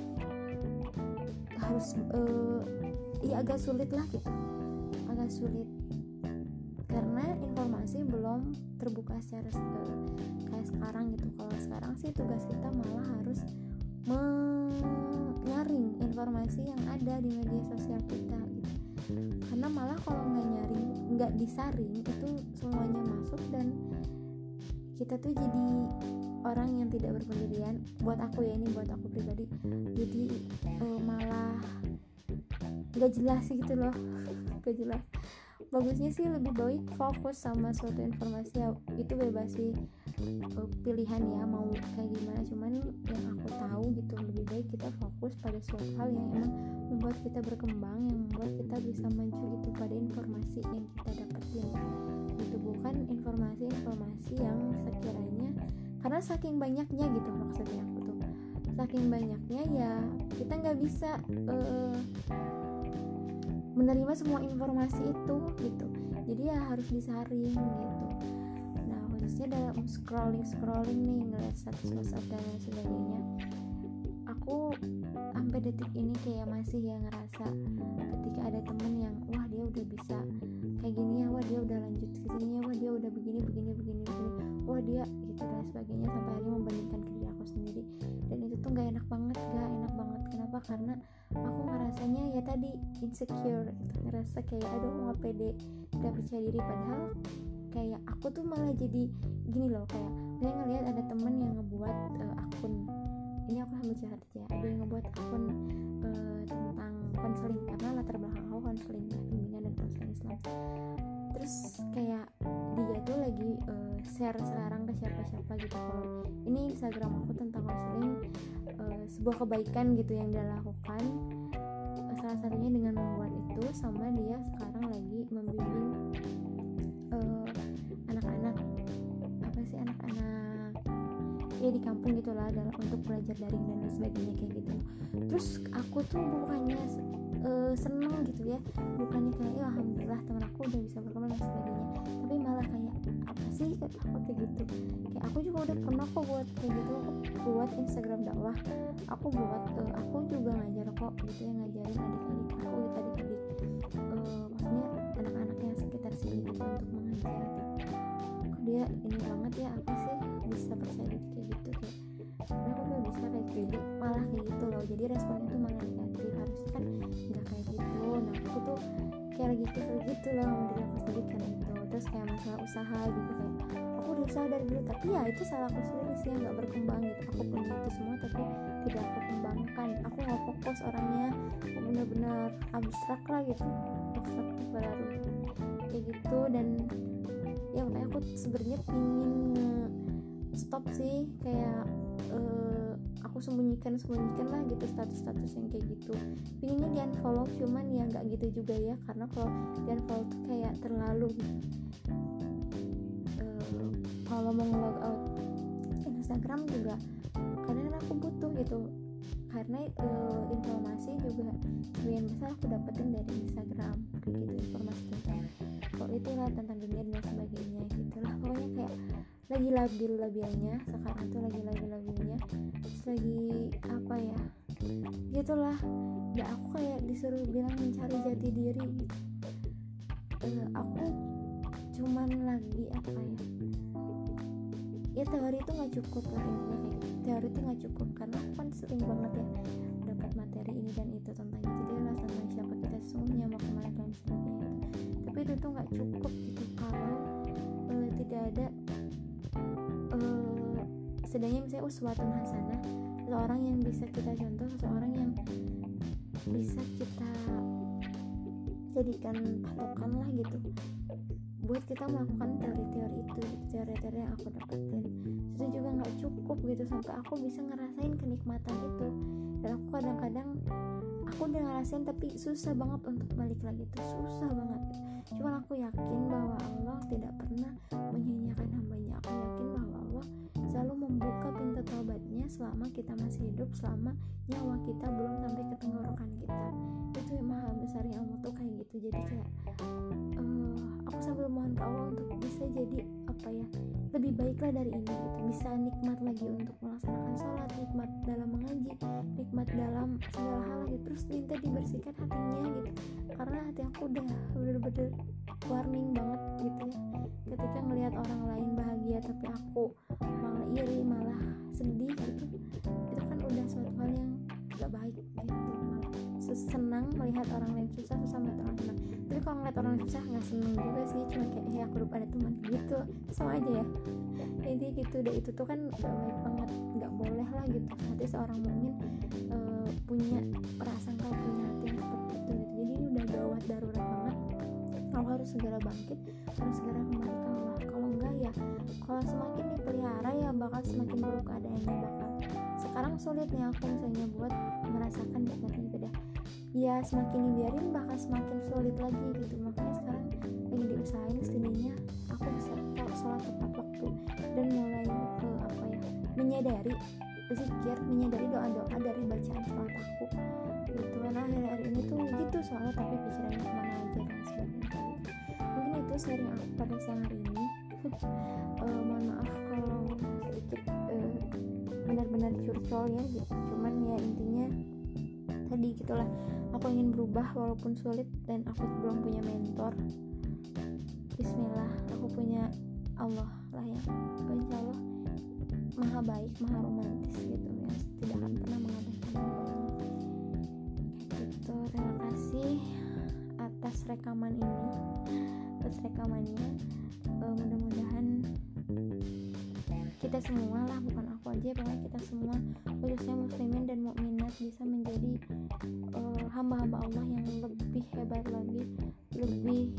[1.62, 2.62] harus uh,
[3.22, 4.34] ya agak sulit lah gitu.
[5.14, 5.70] Agak sulit
[8.84, 10.12] terbuka secara uh,
[10.52, 11.28] kayak sekarang gitu.
[11.40, 13.40] Kalau sekarang sih tugas kita malah harus
[14.04, 18.76] menyaring informasi yang ada di media sosial kita gitu.
[19.48, 23.72] Karena malah kalau nggak nyaring nggak disaring itu semuanya masuk dan
[25.00, 25.66] kita tuh jadi
[26.44, 27.80] orang yang tidak berpendirian.
[28.04, 29.48] Buat aku ya ini buat aku pribadi.
[29.96, 30.24] Jadi
[30.84, 31.56] uh, malah
[33.00, 33.96] nggak jelas gitu loh.
[34.64, 35.04] Gak jelas
[35.74, 39.74] bagusnya sih lebih baik fokus sama suatu informasi ya itu bebas sih
[40.22, 41.66] uh, pilihan ya mau
[41.98, 42.42] kayak gimana.
[42.46, 42.72] Cuman
[43.10, 46.54] yang aku tahu gitu lebih baik kita fokus pada suatu hal yang emang
[46.94, 51.68] membuat kita berkembang yang membuat kita bisa maju gitu pada informasi yang kita dapetin.
[52.38, 55.50] Itu bukan informasi-informasi yang sekiranya
[56.06, 58.18] karena saking banyaknya gitu maksudnya aku tuh.
[58.78, 59.94] Saking banyaknya ya
[60.38, 61.18] kita nggak bisa
[61.50, 61.98] uh,
[63.74, 65.88] menerima semua informasi itu gitu.
[66.24, 68.08] Jadi ya harus disaring gitu.
[68.88, 73.22] Nah khususnya dalam scrolling scrolling nih ngeliat status WhatsApp dan lain sebagainya
[74.44, 74.76] aku
[75.32, 77.48] sampai detik ini kayak masih ya ngerasa
[78.20, 80.18] ketika ada temen yang wah dia udah bisa
[80.84, 83.72] kayak gini ya wah dia udah lanjut ke sini ya wah dia udah begini begini
[83.72, 84.32] begini begini
[84.68, 87.84] wah dia gitu dan sebagainya sampai akhirnya membandingkan diri aku sendiri.
[88.30, 90.22] Dan itu tuh nggak enak banget gak enak banget.
[90.30, 90.58] Kenapa?
[90.62, 90.94] Karena
[91.38, 92.70] aku ngerasanya ya tadi
[93.02, 93.98] insecure gitu.
[94.06, 95.50] Ngerasa kayak aduh nggak pede
[95.98, 96.60] gak percaya diri.
[96.62, 97.04] Padahal
[97.74, 99.10] kayak aku tuh malah jadi
[99.50, 102.74] gini loh kayak saya ngelihat ada temen yang ngebuat uh, akun.
[103.50, 105.44] Ini aku sambil curhat aja ada yang ngebuat akun
[106.06, 110.40] uh, tentang konseling karena latar belakang aku konseling bimbingan dan konseling Islam.
[111.34, 111.54] Terus
[111.92, 112.26] kayak
[112.78, 115.76] dia tuh lagi uh, share sekarang ke siapa-siapa gitu.
[115.76, 118.14] Kalau ini Instagram aku tentang konseling
[118.80, 121.04] uh, sebuah kebaikan gitu yang dia lakukan.
[122.00, 125.90] Uh, salah satunya dengan membuat itu sama dia sekarang lagi membimbing
[128.10, 128.56] anak-anak.
[128.58, 130.72] Uh, apa sih anak-anak?
[131.64, 134.74] Ya di kampung gitulah dalam untuk belajar daring dan sebagainya kayak gitu.
[135.32, 136.82] Terus aku tuh bukannya
[137.48, 138.60] uh, seneng gitu ya.
[139.00, 141.86] Bukannya kayak ya alhamdulillah teman aku udah bisa berkembang dan sebagainya.
[142.04, 144.62] Tapi malah kayak apa sih aku kayak gitu.
[145.14, 146.96] Kayak aku juga udah pernah kok buat kayak gitu
[147.38, 148.58] aku buat Instagram dakwah.
[149.12, 153.42] Aku buat uh, aku juga ngajar kok gitu ya ngajarin adik-adik aku gitu adik-adik
[154.00, 154.88] uh, maksudnya
[155.20, 157.62] anak-anak yang sekitar sini gitu untuk mengajar gitu.
[158.44, 160.16] Kok dia ini banget ya apa sih
[160.48, 164.82] bisa percaya diri kayak gitu kayak kenapa gue bisa kayak gitu malah kayak gitu loh.
[164.88, 168.00] Jadi responnya tuh malah negatif harusnya kan nggak kayak gitu.
[168.08, 168.78] Nah aku tuh
[169.36, 170.98] kayak lagi kesel gitu loh sama diri aku.
[171.04, 173.32] Sendiri kan itu terus kayak masalah usaha gitu
[173.70, 176.56] kayak aku udah usaha dari dulu tapi ya itu salah aku sendiri sih yang nggak
[176.58, 177.22] berkembang gitu.
[177.30, 178.42] Aku punya itu semua tapi
[178.90, 179.90] tidak aku kembangkan.
[180.10, 181.30] Aku nggak fokus orangnya
[181.62, 182.40] bener-bener
[182.74, 183.68] abstrak lah gitu
[184.18, 185.06] abstrak baru
[185.94, 186.38] kayak gitu.
[186.50, 186.68] Dan
[187.78, 189.34] ya makanya aku sebenarnya pingin
[190.58, 191.86] stop sih kayak
[192.34, 192.83] uh,
[193.24, 196.14] aku sembunyikan sembunyikan lah gitu status-status yang kayak gitu.
[196.60, 199.50] Pinginnya di unfollow cuman ya nggak gitu juga ya karena kalau
[199.84, 201.30] di unfollow tuh kayak terlalu
[203.40, 203.92] uh,
[204.28, 205.22] kalau mau log out
[206.06, 206.96] Instagram juga
[207.64, 208.80] kadang aku butuh gitu.
[209.54, 211.54] Karena uh, informasi juga
[211.94, 215.42] sebagian besar aku dapetin dari Instagram kayak gitu informasi tentang
[215.94, 218.34] politik lah tentang dunia dan sebagainya gitu lah.
[218.42, 218.94] Pokoknya kayak
[219.52, 222.40] lagi labil-labilnya sekarang tuh lagi labil-labilnya.
[222.80, 223.40] Terus lagi
[223.84, 224.40] apa ya
[225.36, 225.78] gitulah.
[226.34, 228.88] Ya aku kayak disuruh bilang mencari jati diri.
[230.44, 231.06] Uh, aku
[231.96, 233.36] cuman lagi apa ya
[235.14, 237.08] ya teori itu nggak cukup lah intinya kayak gitu.
[237.24, 239.48] Teori itu nggak cukup karena aku kan sering banget ya
[240.10, 243.72] dapat materi ini dan itu tentang jati diri lah tentang siapa kita sesungguhnya mau ke
[243.76, 244.68] mana dan sebagainya
[245.28, 246.64] tapi itu tuh nggak cukup gitu.
[246.82, 247.14] Kalau
[247.94, 248.66] uh, tidak ada
[251.34, 252.82] setidaknya misalnya uswatun hasanah.
[253.26, 255.30] Seseorang yang bisa kita contoh seseorang yang
[256.46, 257.30] bisa kita
[258.94, 260.58] jadikan patokan lah gitu.
[261.66, 263.42] Buat kita melakukan teori-teori itu
[263.74, 265.04] teori-teori yang aku dapetin.
[265.58, 269.08] Itu juga nggak cukup gitu sampai aku bisa ngerasain kenikmatan itu.
[269.66, 270.50] Dan aku kadang-kadang
[271.34, 274.82] aku udah ngerasain tapi susah banget untuk balik lagi itu susah banget.
[275.34, 277.74] Cuman aku yakin bahwa Allah tidak pernah
[281.88, 284.12] taubatnya selama kita masih hidup selama
[284.52, 286.68] nyawa kita belum sampai ke tenggorokan kita.
[287.14, 288.96] Itu yang maha besarnya Allah tuh kayak gitu.
[289.10, 289.50] Jadi kayak
[290.40, 293.00] uh, aku sambil mohon ke Allah untuk bisa jadi
[293.34, 293.66] apa ya
[294.14, 295.38] lebih baiklah dari ini gitu.
[295.50, 298.94] Bisa nikmat lagi untuk melaksanakan sholat nikmat dalam mengaji
[299.34, 300.98] nikmat dalam segala hal lagi.
[301.02, 302.92] Terus minta dibersihkan hatinya gitu.
[303.34, 305.10] Karena hati aku udah bener-bener
[305.66, 307.00] warning banget gitu ya.
[307.50, 309.84] Ketika ngelihat orang lain bahagia tapi aku
[310.22, 311.42] malah iri malah
[311.74, 312.46] sedih gitu.
[312.86, 314.32] Itu kan udah suatu hal yang
[314.78, 315.54] gak baik gitu.
[315.90, 316.14] Malah
[316.54, 320.46] senang melihat orang lain susah susah melihat orang senang tapi kalau ngeliat orang susah nggak
[320.46, 321.22] seneng juga sih.
[321.32, 322.54] Cuma kayak ya aku lupa ada teman.
[322.64, 322.98] Gitu.
[323.32, 323.86] Sama aja ya.
[324.64, 325.34] Jadi gitu deh.
[325.40, 326.70] Itu tuh kan gak baik banget.
[327.00, 327.88] Nggak boleh lah gitu.
[327.90, 328.94] Hati seorang mukmin
[329.50, 330.40] uh, punya
[330.78, 332.66] perasaan kalau punya hati yang seperti itu gitu.
[332.74, 334.38] Jadi ini udah gawat darurat banget.
[335.14, 336.20] Aku harus segera bangkit
[336.58, 337.78] harus segera kembali ke Allah.
[337.86, 338.52] Kalau enggak ya
[339.04, 342.30] kalau semakin dipelihara ya bakal semakin buruk keadaannya bakal.
[342.82, 344.54] Sekarang sulitnya aku misalnya buat
[344.90, 345.88] merasakan nikmatnya
[346.84, 349.56] ya semakin dibiarin bakal semakin sulit lagi gitu.
[349.64, 351.94] Makanya sekarang lagi diusahain setidaknya
[352.28, 354.08] aku bisa tahu sholat tepat waktu
[354.52, 356.00] dan mulai uh, apa ya
[356.36, 356.94] menyadari
[357.56, 360.26] zikir menyadari doa-doa dari bacaan sholat aku.
[360.92, 365.32] Gitu kan hari-hari ini tuh gitu soalnya tapi pikirannya ke mana aja dan sebagainya.
[365.64, 367.66] Mungkin itu sharing aku pada siang hari ini.
[368.84, 370.04] Uh, mohon maaf kalau
[370.52, 371.36] sedikit uh,
[372.12, 373.56] benar-benar curcol ya gitu.
[373.72, 374.68] Cuman ya intinya
[375.84, 376.30] tadi gitulah
[376.72, 379.92] aku ingin berubah walaupun sulit dan aku belum punya mentor.
[381.36, 382.72] Bismillah aku punya
[383.20, 384.00] Allah lah ya.
[384.48, 385.00] Insya Allah
[386.00, 387.92] maha baik maha romantis gitu ya.
[388.16, 389.32] Tidak akan pernah mengabaikan
[391.36, 392.72] kayak gitu terima kasih
[393.60, 394.88] atas rekaman ini.
[395.84, 396.68] Atas rekamannya.
[397.44, 398.26] Uh, mudah-mudahan
[400.34, 402.56] kita semua lah bukan aku aja pokoknya kita semua
[403.06, 405.34] khususnya muslimin dan mukminat bisa menjadi
[406.18, 408.82] uh, hamba-hamba Allah yang lebih hebat lagi
[409.38, 409.94] lebih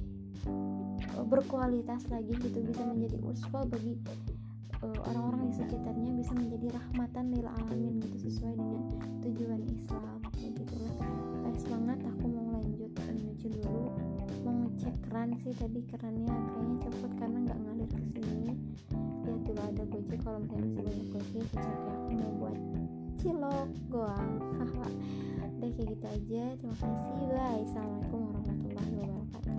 [1.15, 3.95] uh, berkualitas lagi gitu bisa menjadi uswa bagi
[4.83, 8.83] orang-orang di sekitarnya bisa menjadi rahmatan lil alamin gitu sesuai dengan
[9.23, 10.99] tujuan Islam kayak gitu lah.
[11.63, 13.94] Semangat aku mau lanjut menuju dulu
[14.85, 18.53] mau ngecek keran sih tadi kerannya kayaknya cepet karena nggak ngalir ke sini.
[19.25, 20.21] Ya tuh ada gojek.
[20.21, 22.57] Kalau misalnya masih banyak gojek ya aku mau buat
[23.17, 24.89] cilok goang haha.
[25.57, 26.45] Udah kayak gitu aja.
[26.61, 27.17] Terima kasih.
[27.33, 27.65] Bye.
[27.65, 29.57] Assalamualaikum warahmatullahi wabarakatuh.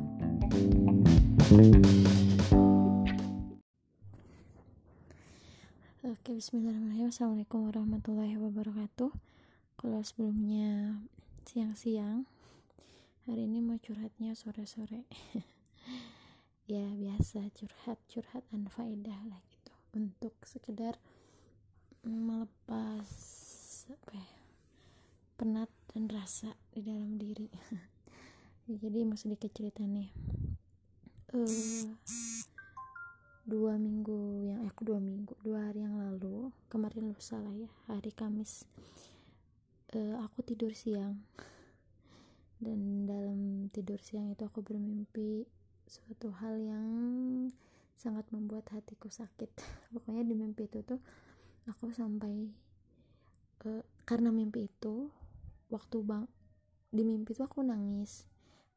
[6.06, 7.10] Oke bismillahirrahmanirrahim.
[7.10, 9.10] Assalamualaikum warahmatullahi wabarakatuh.
[9.74, 11.02] Kalau sebelumnya
[11.50, 12.30] siang-siang
[13.26, 15.10] Hari ini mau curhatnya sore-sore.
[16.66, 19.74] Ya biasa curhat-curhat faedah lah gitu.
[19.94, 20.98] Untuk sekedar
[22.02, 23.06] melepas
[23.86, 24.34] apa ya,
[25.38, 27.54] penat dan rasa di dalam diri.
[28.82, 30.10] Jadi mau sedikit cerita nih.
[31.38, 31.94] Uh,
[33.46, 37.70] dua minggu yang eh, aku dua minggu dua hari yang lalu kemarin lusa lah ya
[37.86, 38.66] hari Kamis.
[39.94, 41.22] Uh, aku tidur siang
[42.66, 45.46] dan dalam tidur siang itu aku bermimpi
[45.86, 46.90] suatu hal yang
[47.94, 49.54] sangat membuat hatiku sakit.
[49.94, 50.98] Pokoknya di mimpi itu tuh
[51.70, 52.50] aku sampai
[53.70, 55.14] uh, karena mimpi itu
[55.70, 56.26] waktu bang
[56.90, 58.26] di mimpi itu aku nangis.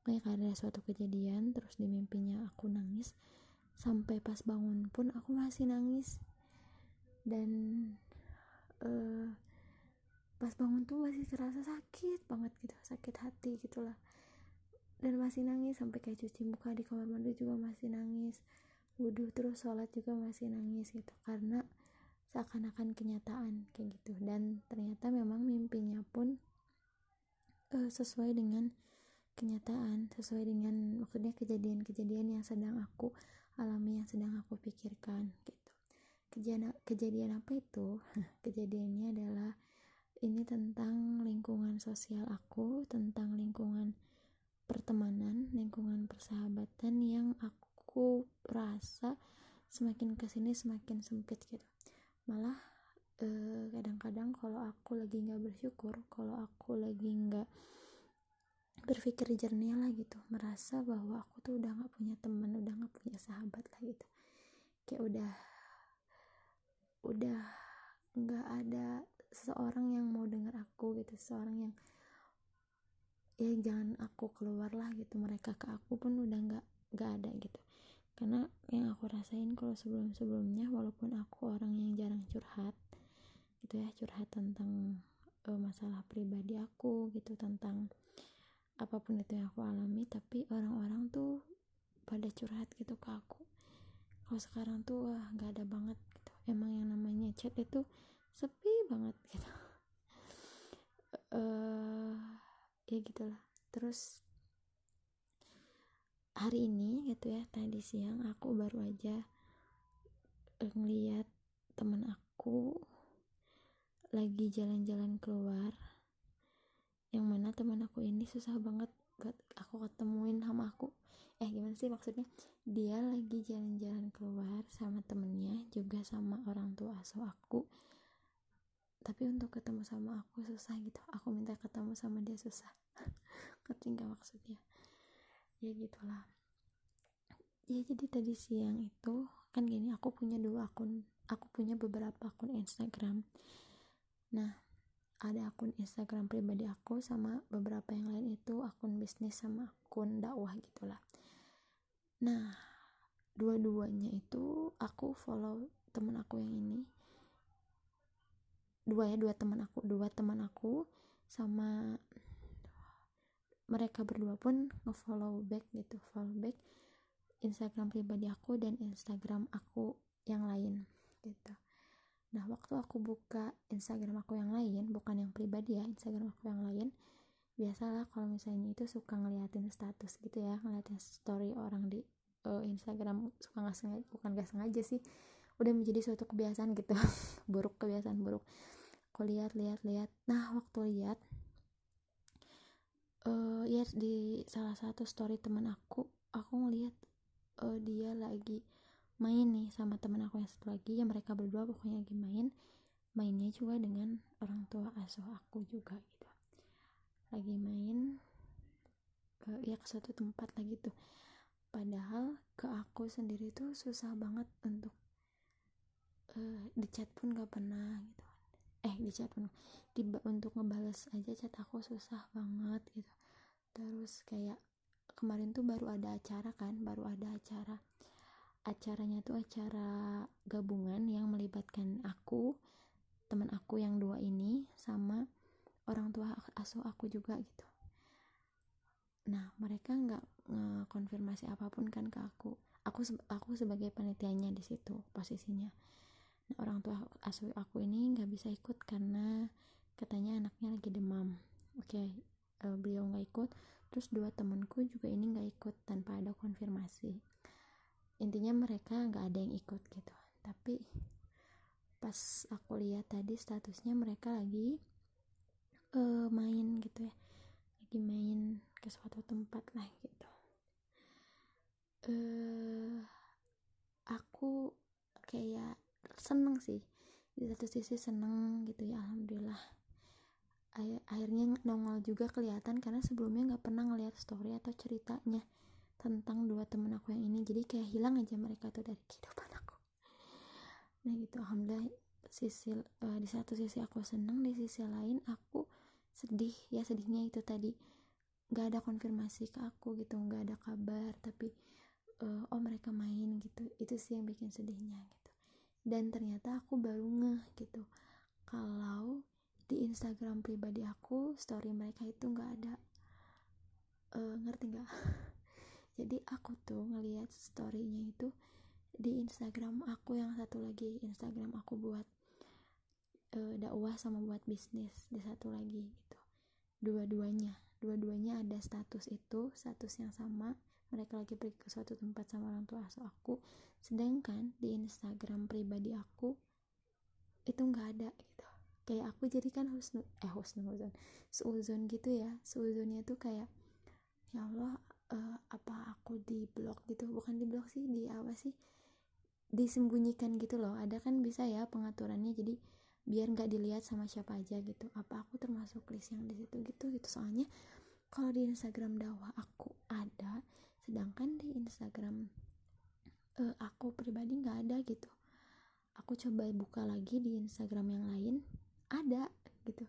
[0.04, 3.16] Kayak ada suatu kejadian terus di mimpinya aku nangis.
[3.72, 6.20] Sampai pas bangun pun aku masih nangis.
[7.24, 7.48] Dan
[8.84, 9.32] uh,
[10.38, 13.98] pas bangun tuh masih terasa sakit banget gitu sakit hati gitulah.
[14.98, 18.42] Dan masih nangis sampai kayak cuci muka di kamar mandi juga masih nangis.
[18.98, 21.62] Wudhu terus sholat juga masih nangis gitu karena
[22.34, 24.18] seakan-akan kenyataan kayak gitu.
[24.22, 26.42] Dan ternyata memang mimpinya pun
[27.74, 28.74] uh, sesuai dengan
[29.38, 33.14] kenyataan sesuai dengan maksudnya kejadian-kejadian yang sedang aku
[33.54, 35.70] alami yang sedang aku pikirkan gitu.
[36.34, 38.02] Kejadian kejadian apa itu?
[38.44, 39.54] Kejadiannya adalah
[40.18, 43.94] ini tentang lingkungan sosial aku tentang lingkungan
[44.66, 49.14] pertemanan lingkungan persahabatan yang aku rasa
[49.70, 51.62] semakin ke sini semakin sempit gitu.
[52.26, 52.58] Malah
[53.22, 57.48] eh, kadang-kadang kalau aku lagi nggak bersyukur kalau aku lagi nggak
[58.88, 63.16] berpikir jernih lah gitu merasa bahwa aku tuh udah nggak punya teman udah nggak punya
[63.22, 64.06] sahabat lah gitu.
[64.82, 65.30] Kayak udah
[67.06, 67.40] udah
[68.18, 71.74] nggak ada seseorang yang mau dengar aku gitu seseorang yang
[73.38, 76.64] ya jangan aku keluar lah gitu mereka ke aku pun udah nggak
[76.96, 77.60] nggak ada gitu.
[78.18, 78.42] Karena
[78.74, 82.74] yang aku rasain kalau sebelum sebelumnya walaupun aku orang yang jarang curhat
[83.62, 84.98] gitu ya curhat tentang
[85.46, 87.86] uh, masalah pribadi aku gitu tentang
[88.78, 91.46] apa pun itu yang aku alami tapi orang-orang tuh
[92.02, 93.46] pada curhat gitu ke aku.
[94.26, 96.32] Kalau sekarang tuh wah nggak ada banget gitu.
[96.50, 97.86] Emang yang namanya chat itu
[98.36, 99.50] sepi banget gitu.
[101.32, 102.16] Uh,
[102.88, 103.40] ya gitulah.
[103.68, 104.24] Terus
[106.38, 109.26] hari ini gitu ya tadi siang aku baru aja
[110.62, 111.26] ngeliat
[111.74, 112.78] temen aku
[114.14, 115.74] lagi jalan-jalan keluar
[117.10, 120.94] yang mana teman aku ini susah banget buat aku ketemuin sama aku.
[121.42, 122.26] Eh gimana sih maksudnya?
[122.62, 127.66] Dia lagi jalan-jalan keluar sama temennya juga sama orang tua asuh aku
[129.08, 131.00] tapi untuk ketemu sama aku susah gitu.
[131.16, 132.68] Aku minta ketemu sama dia susah.
[133.64, 134.60] Ngerti gak maksudnya?
[135.64, 136.28] Ya gitulah.
[137.72, 141.08] Ya jadi tadi siang itu kan gini aku punya dua akun.
[141.24, 143.24] Aku punya beberapa akun Instagram.
[144.36, 144.60] Nah
[145.24, 150.52] ada akun Instagram pribadi aku sama beberapa yang lain itu akun bisnis sama akun dakwah
[150.52, 151.00] gitulah.
[152.20, 152.60] Nah
[153.32, 156.97] dua-duanya itu aku follow temen aku yang ini
[158.88, 160.88] dua ya dua teman aku dua teman aku
[161.28, 162.00] sama
[163.68, 166.56] mereka berdua pun ngefollow back gitu follow back
[167.44, 169.94] Instagram pribadi aku dan Instagram aku
[170.26, 170.88] yang lain
[171.22, 171.54] gitu.
[172.34, 176.64] Nah waktu aku buka Instagram aku yang lain bukan yang pribadi ya Instagram aku yang
[176.64, 176.88] lain
[177.58, 182.00] biasalah kalau misalnya itu suka ngeliatin status gitu ya ngeliatin story orang di
[182.46, 185.00] uh, Instagram suka nggak sengaja bukan nggak sengaja sih
[185.58, 186.94] udah menjadi suatu kebiasaan gitu
[187.52, 188.46] buruk kebiasaan buruk
[189.18, 190.06] aku lihat lihat lihat.
[190.30, 191.18] Nah waktu lihat
[193.26, 196.94] uh, ya di salah satu story teman aku aku ngeliat
[197.66, 198.62] uh, dia lagi
[199.18, 202.54] main nih sama teman aku yang satu lagi ya mereka berdua pokoknya lagi main
[203.18, 206.30] mainnya juga dengan orang tua asuh aku juga gitu.
[207.34, 208.22] Lagi main
[209.42, 210.94] ke ya ke suatu tempat lagi tuh.
[211.74, 214.94] Padahal ke aku sendiri tuh susah banget untuk
[216.38, 218.27] uh, di chat pun gak pernah gitu
[218.86, 219.50] eh di chat pun
[219.90, 223.14] di, untuk ngebales aja chat aku susah banget gitu.
[223.74, 224.58] Terus kayak
[225.18, 227.78] kemarin tuh baru ada acara kan baru ada acara.
[228.66, 232.54] Acaranya tuh acara gabungan yang melibatkan aku
[233.28, 235.26] teman aku yang dua ini sama
[235.88, 237.66] orang tua asuh aku juga gitu.
[239.32, 240.24] Nah mereka nggak
[240.88, 242.56] konfirmasi apa pun kan ke aku.
[242.86, 245.68] Aku aku sebagai panitianya di situ posisinya
[246.56, 246.96] orang tua
[247.28, 249.52] asuh aku ini nggak bisa ikut karena
[250.00, 251.36] katanya anaknya lagi demam.
[251.76, 252.08] Oke okay,
[252.64, 253.50] uh, beliau nggak ikut.
[253.88, 257.12] Terus dua temanku juga ini nggak ikut tanpa ada konfirmasi.
[258.24, 260.16] Intinya mereka nggak ada yang ikut gitu.
[260.40, 260.80] Tapi
[261.98, 264.78] pas aku lihat tadi statusnya mereka lagi
[265.96, 267.14] uh, main gitu ya.
[267.84, 270.30] Lagi main ke suatu tempat lah gitu.
[272.08, 273.04] Uh,
[274.08, 274.72] aku
[275.28, 275.76] kayak
[276.18, 276.82] seneng sih.
[277.38, 279.62] Di satu sisi seneng gitu ya alhamdulillah.
[281.10, 285.42] Akhirnya nongol juga kelihatan karena sebelumnya nggak pernah ngeliat story atau ceritanya
[285.98, 287.42] tentang dua temen aku yang ini.
[287.42, 289.76] Jadi kayak hilang aja mereka tuh dari kehidupan aku.
[291.06, 291.90] Nah gitu alhamdulillah
[292.28, 295.66] sisi uh, di satu sisi aku seneng di sisi lain aku
[296.14, 296.54] sedih.
[296.70, 297.74] Ya sedihnya itu tadi.
[298.54, 301.50] Nggak ada konfirmasi ke aku gitu nggak ada kabar tapi
[302.22, 303.66] uh, oh mereka main gitu.
[303.82, 305.27] Itu sih yang bikin sedihnya gitu
[305.88, 307.88] dan ternyata aku baru ngeh gitu.
[308.44, 309.24] Kalau
[309.64, 312.74] di Instagram pribadi aku story mereka itu nggak ada.
[314.12, 314.88] Uh, ngerti nggak?
[315.98, 318.28] Jadi aku tuh ngeliat storynya itu
[318.92, 322.06] di Instagram aku yang satu lagi Instagram aku buat
[323.36, 326.18] uh, dakwah sama buat bisnis di satu lagi gitu.
[326.84, 327.56] Dua-duanya.
[327.80, 330.52] Dua-duanya ada status itu status yang sama
[330.88, 333.40] mereka lagi pergi ke suatu tempat sama orang tua asuh aku.
[333.78, 336.34] Sedangkan di Instagram pribadi aku
[337.48, 338.46] itu nggak ada gitu.
[338.88, 340.92] Kayak aku jadi kan husnu eh husnuzon.
[341.28, 342.40] Seuzon gitu ya.
[342.40, 343.48] Seuzonnya tuh kayak
[344.32, 344.80] ya Allah
[345.12, 347.04] uh, apa aku di blog gitu?
[347.08, 348.52] Bukan di blog sih di apa sih?
[349.52, 350.76] Disembunyikan gitu loh.
[350.76, 352.32] Ada kan bisa ya pengaturannya.
[352.32, 352.56] Jadi
[353.08, 354.88] biar nggak dilihat sama siapa aja gitu.
[354.96, 357.08] Apa aku termasuk list yang di situ gitu gitu.
[357.08, 357.48] Soalnya
[358.08, 360.40] kalau di Instagram dakwah aku ada
[360.88, 362.32] sedangkan di Instagram
[363.44, 365.12] uh, aku pribadi nggak ada gitu.
[366.00, 368.34] Aku coba buka lagi di Instagram yang lain
[368.88, 369.28] ada
[369.68, 369.84] gitu.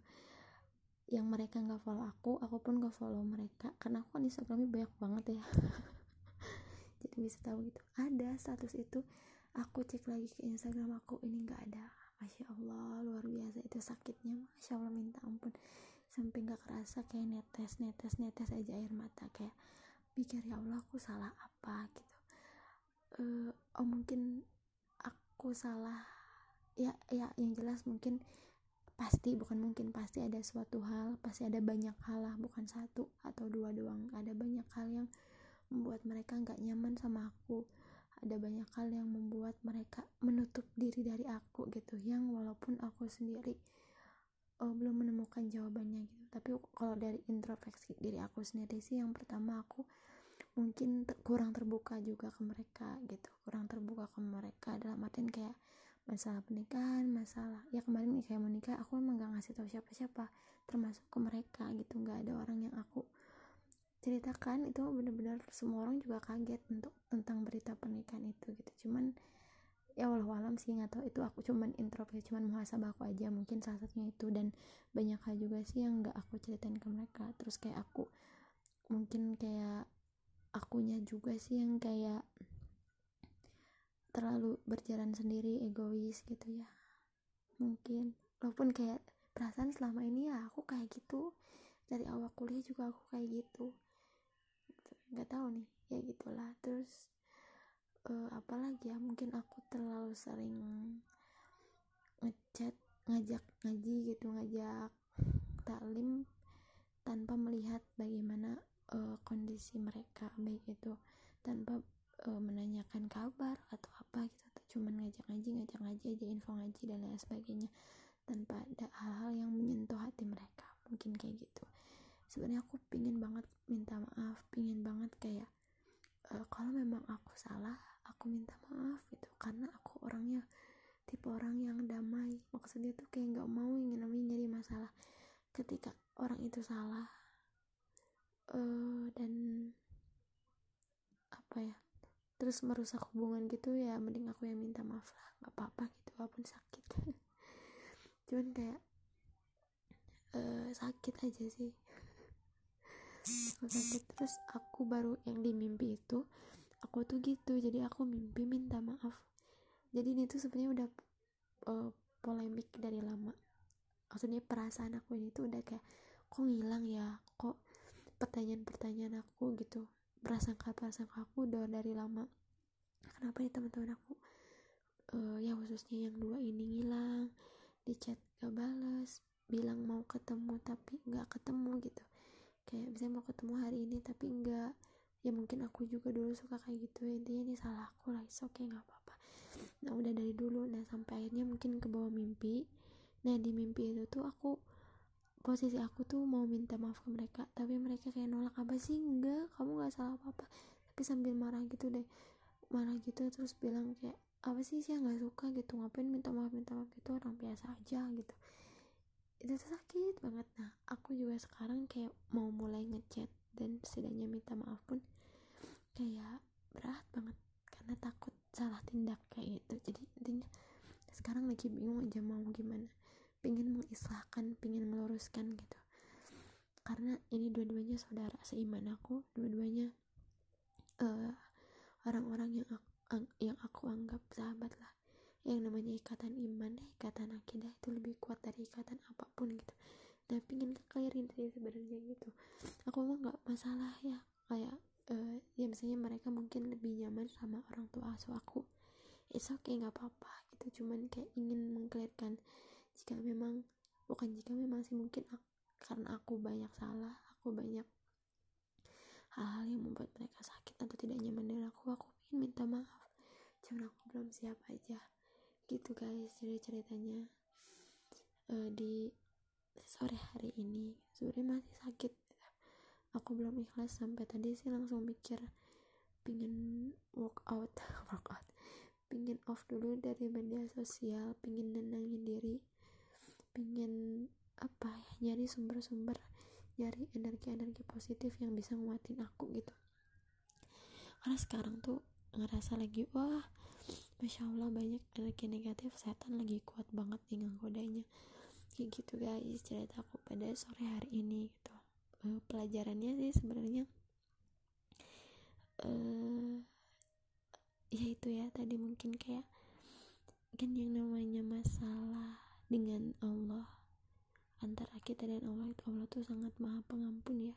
[1.07, 3.71] Yang mereka nggak follow aku aku pun nggak follow mereka.
[3.79, 5.43] Karena aku kan instagramnya banyak banget ya.
[6.99, 7.79] Jadi bisa tahu gitu.
[7.95, 8.99] Ada status itu
[9.55, 11.85] aku cek lagi ke instagram aku ini nggak ada.
[12.19, 13.63] Masya allah luar biasa.
[13.63, 15.55] Itu sakitnya masya allah minta ampun.
[16.11, 19.55] Sampai nggak kerasa kayak netes netes netes aja air mata kayak
[20.19, 21.87] pikir ya allah aku salah apa?
[21.87, 22.03] gitu.
[23.23, 23.49] Uh,
[23.79, 24.43] oh mungkin
[24.99, 26.03] aku salah.
[26.75, 28.19] Ya ya yang jelas mungkin
[28.99, 33.47] pasti bukan mungkin pasti ada suatu hal pasti ada banyak hal lah bukan satu atau
[33.47, 34.11] dua doang.
[34.11, 35.07] Ada banyak hal yang
[35.71, 37.63] membuat mereka nggak nyaman sama aku.
[38.19, 43.55] Ada banyak hal yang membuat mereka menutup diri dari aku gitu yang walaupun aku sendiri
[44.59, 46.23] oh, belum menemukan jawabannya gitu.
[46.29, 49.87] Tapi kalau dari introspeksi diri aku sendiri sih yang pertama aku
[50.59, 53.31] mungkin ter kurang terbuka juga ke mereka gitu.
[53.47, 55.55] Kurang terbuka ke mereka dalam artian kayak
[56.09, 60.25] masalah pernikahan masalah ya kemarin nih kayak menikah aku emang gak ngasih tahu siapa-siapa
[60.65, 61.93] termasuk ke mereka gitu.
[62.01, 63.05] Nggak ada orang yang aku
[63.99, 68.71] ceritakan itu benar-benar semua orang juga kaget untuk tentang berita pernikahan itu gitu.
[68.87, 69.13] Cuman
[69.93, 73.59] ya walau alam sih nggak tahu itu aku cuman introspeksi cuman muhasabah aku aja mungkin
[73.61, 74.33] salah satunya itu.
[74.33, 74.55] Dan
[74.95, 77.29] banyak hal juga sih yang nggak aku ceritain ke mereka.
[77.37, 78.09] Terus kayak aku
[78.89, 79.85] mungkin kayak
[80.51, 82.25] akunya juga sih yang kayak
[84.09, 86.69] terlalu berjalan sendiri egois gitu ya.
[87.61, 88.17] Mungkin.
[88.39, 89.03] Walaupun kayak
[89.35, 91.37] perasaan selama ini ya aku kayak gitu.
[91.89, 93.73] Dari awal kuliah juga aku kayak gitu.
[95.13, 96.49] Nggak tahu nih ya gitulah.
[96.61, 96.89] Terus
[98.09, 98.97] uh, apalagi ya?
[98.97, 100.57] Mungkin aku terlalu sering
[102.19, 102.75] ngechat
[103.07, 104.91] ngajak ngaji gitu ngajak
[105.63, 106.27] taklim
[107.07, 108.59] tanpa melihat bagaimana
[108.93, 110.95] uh, kondisi mereka baik itu
[111.41, 111.79] tanpa
[112.27, 116.99] uh, menanyakan kabar atau apa gitu cuman ngajak ngaji ngajak ngaji aja info ngaji dan
[117.01, 117.69] lain sebagainya
[118.29, 121.65] tanpa ada hal-hal yang menyentuh hati mereka mungkin kayak gitu.
[122.29, 125.49] Sebenarnya aku pingin banget minta maaf pingin banget kayak
[126.29, 127.73] uh, kalau memang aku salah
[128.05, 130.45] aku minta maaf gitu karena aku orangnya
[131.09, 132.37] tipe orang yang damai.
[132.53, 134.91] Maksudnya tuh kayak nggak mau ingin namanya jadi masalah.
[135.49, 135.89] Ketika
[136.21, 137.09] orang itu salah
[138.53, 139.31] uh, dan
[141.29, 141.75] apa ya
[142.39, 146.43] terus merusak hubungan gitu ya mending aku yang minta maaf lah nggak apa-apa gitu walaupun
[146.47, 146.83] sakit.
[148.27, 148.81] Cuman kayak
[150.35, 151.71] uh, sakit aja sih.
[153.59, 156.23] Sakit terus aku baru yang di mimpi itu
[156.79, 159.19] aku tuh gitu jadi aku mimpi minta maaf.
[159.91, 160.87] Jadi ini tuh sebenarnya udah
[161.71, 161.89] uh,
[162.23, 163.33] polemik dari lama.
[164.09, 165.83] Maksudnya perasaan aku ini tuh udah kayak
[166.29, 167.57] kok ngilang ya kok
[168.19, 169.87] pertanyaan-pertanyaan aku gitu
[170.19, 172.27] prasangka-prasangka aku udah dari lama.
[173.15, 174.13] Kenapa nih teman-teman aku?
[175.09, 177.33] Uh, ya khususnya yang dua ini ngilang
[177.81, 182.03] di chat gak balas bilang mau ketemu tapi nggak ketemu gitu.
[182.69, 184.71] Kayak misalnya mau ketemu hari ini tapi enggak
[185.25, 188.63] ya mungkin aku juga dulu suka kayak gitu intinya ini salah aku lah oke okay
[188.69, 189.15] nggak apa-apa.
[189.87, 192.69] Nah udah dari dulu nah sampai akhirnya mungkin ke bawah mimpi.
[193.25, 194.61] Nah di mimpi itu tuh aku
[195.39, 198.99] posisi aku tuh mau minta maaf ke mereka tapi mereka kayak nolak apa sih?
[198.99, 200.45] Enggak kamu nggak salah apa-apa.
[200.93, 202.05] Tapi sambil marah gitu deh
[202.69, 204.83] marah gitu terus bilang kayak apa sih?
[204.83, 207.15] Sih nggak suka gitu ngapain minta maaf minta maaf gitu?
[207.15, 208.35] Orang biasa aja gitu.
[209.39, 210.47] Itu tuh sakit banget.
[210.59, 214.99] Nah aku juga sekarang kayak mau mulai ngechat dan setidaknya minta maaf pun
[215.95, 216.43] kayak
[216.75, 217.35] berat banget
[217.71, 219.75] karena takut salah tindak kayak gitu.
[219.87, 220.47] Jadi intinya
[221.15, 222.98] sekarang lagi bingung aja mau gimana
[223.39, 225.79] pengen mengislahkan pengen meluruskan gitu.
[226.83, 229.93] Karena ini dua-duanya saudara seiman aku dua-duanya
[231.05, 231.31] uh,
[232.07, 234.93] orang-orang yang aku, yang aku anggap sahabat lah.
[235.47, 239.73] Yang namanya ikatan iman ikatan akidah itu lebih kuat dari ikatan apa pun gitu.
[240.29, 242.29] Nah pingin clearin sih sebenarnya gitu.
[242.85, 244.19] Aku mah nggak masalah ya
[244.51, 244.77] kayak
[245.09, 248.67] uh, ya misalnya mereka mungkin lebih nyaman sama orang tua asuh aku.
[249.29, 250.83] It's okay nggak apa-apa gitu.
[250.83, 252.37] Cuman kayak ingin mengklirkan
[252.99, 253.63] jika memang
[254.11, 255.47] bukan jika memang sih mungkin aku,
[255.79, 257.87] karena aku banyak salah aku banyak
[259.39, 263.07] hal-hal yang membuat mereka sakit atau tidak nyaman dengan aku aku ingin minta maaf.
[263.63, 264.99] Cuman aku belum siap aja.
[265.69, 267.23] Gitu guys jadi ceritanya
[268.51, 269.07] uh, di
[269.87, 270.99] sore hari ini.
[271.15, 272.13] Sebenarnya masih sakit.
[273.15, 275.39] Aku belum ikhlas sampai tadi sih langsung mikir
[276.27, 277.71] pingin work out
[278.11, 278.47] work out.
[279.07, 282.59] Pingin off dulu dari media sosial pingin nenangin diri
[283.59, 284.23] pingin
[284.63, 284.87] apa
[285.19, 286.15] ya nyari sumber-sumber
[286.79, 289.75] nyari energi-energi positif yang bisa nguatin aku gitu.
[291.19, 291.99] Karena sekarang tuh
[292.39, 293.51] ngerasa lagi wah
[294.23, 298.07] masya allah banyak energi negatif setan lagi kuat banget nih nggodanya
[298.71, 301.75] kayak gitu guys cerita aku pada sore hari ini gitu.
[302.23, 303.83] Uh, pelajarannya sih sebenarnya
[305.83, 306.63] uh,
[307.91, 309.43] ya itu ya tadi mungkin kayak
[310.55, 313.65] kan yang namanya masalah dengan Allah.
[314.61, 317.55] Antara kita dan Allah itu Allah tuh sangat maha pengampun ya.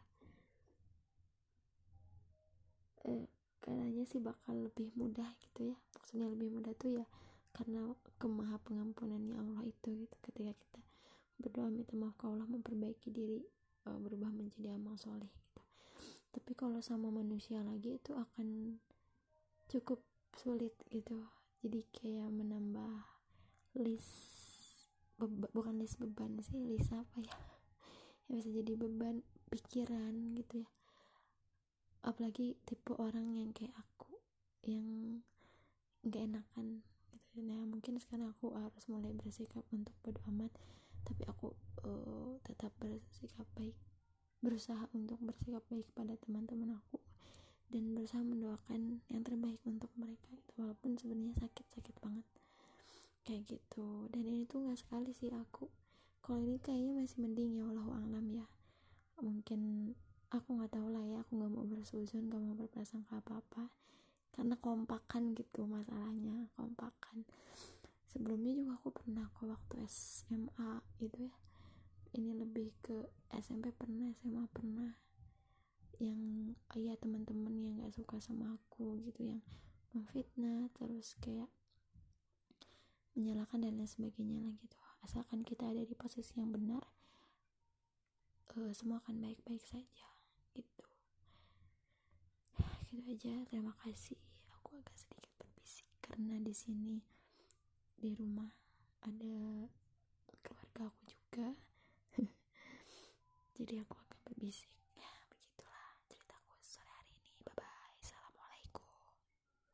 [3.05, 3.29] Uh,
[3.61, 5.77] katanya sih bakal lebih mudah gitu ya.
[5.93, 7.07] Maksudnya lebih mudah tuh ya
[7.53, 10.17] karena kemaha pengampunannya Allah itu gitu.
[10.25, 10.81] Ketika kita
[11.37, 13.45] berdoa minta maaf ke Allah memperbaiki diri
[13.85, 15.63] uh, berubah menjadi amal soleh gitu.
[16.33, 18.81] Tapi kalau sama manusia lagi itu akan
[19.69, 20.01] cukup
[20.39, 21.29] sulit gitu.
[21.61, 23.05] Jadi kayak menambah
[23.77, 24.32] list
[25.29, 27.35] bukan list beban sih list apa ya?
[28.31, 30.71] Ya bisa jadi beban pikiran gitu ya.
[32.07, 34.19] Apalagi tipe orang yang kayak aku
[34.63, 35.21] yang
[36.07, 40.53] gak enakan gitu nah mungkin sekarang aku harus mulai bersikap untuk bodo amat
[41.03, 41.51] tapi aku
[41.83, 43.75] uh, tetap bersikap baik.
[44.43, 46.99] Berusaha untuk bersikap baik pada teman-teman aku
[47.73, 52.27] dan berusaha mendoakan yang terbaik untuk mereka itu walaupun sebenarnya sakit-sakit banget
[53.23, 54.11] kayak gitu.
[54.11, 55.71] Dan ini tuh nggak sekali sih aku.
[56.23, 58.47] Kalau ini kayaknya masih mending ya Allah alam ya.
[59.23, 59.93] Mungkin
[60.31, 63.65] aku nggak tahu lah ya aku nggak mau bersuzon nggak mau berprasangka apa apa
[64.33, 67.29] karena kompakan gitu masalahnya kompakan.
[68.09, 71.35] Sebelumnya juga aku pernah kok waktu SMA itu ya.
[72.13, 74.93] Ini lebih ke SMP pernah SMA pernah.
[76.01, 76.21] Yang
[76.77, 79.41] ya teman-teman yang gak suka sama aku gitu yang
[79.93, 81.49] memfitnah terus kayak
[83.13, 84.77] menyalahkan dan lain sebagainya lah gitu.
[85.05, 86.83] Asalkan kita ada di posisi yang benar
[88.57, 90.09] uh, semua akan baik-baik saja
[90.57, 90.87] gitu.
[92.93, 94.21] Gitu aja terima kasih.
[94.61, 97.01] Aku agak sedikit berbisik karena di sini
[97.97, 98.51] di rumah
[99.05, 99.69] ada
[100.45, 101.49] keluarga aku juga.
[103.57, 104.82] Jadi aku agak berbisik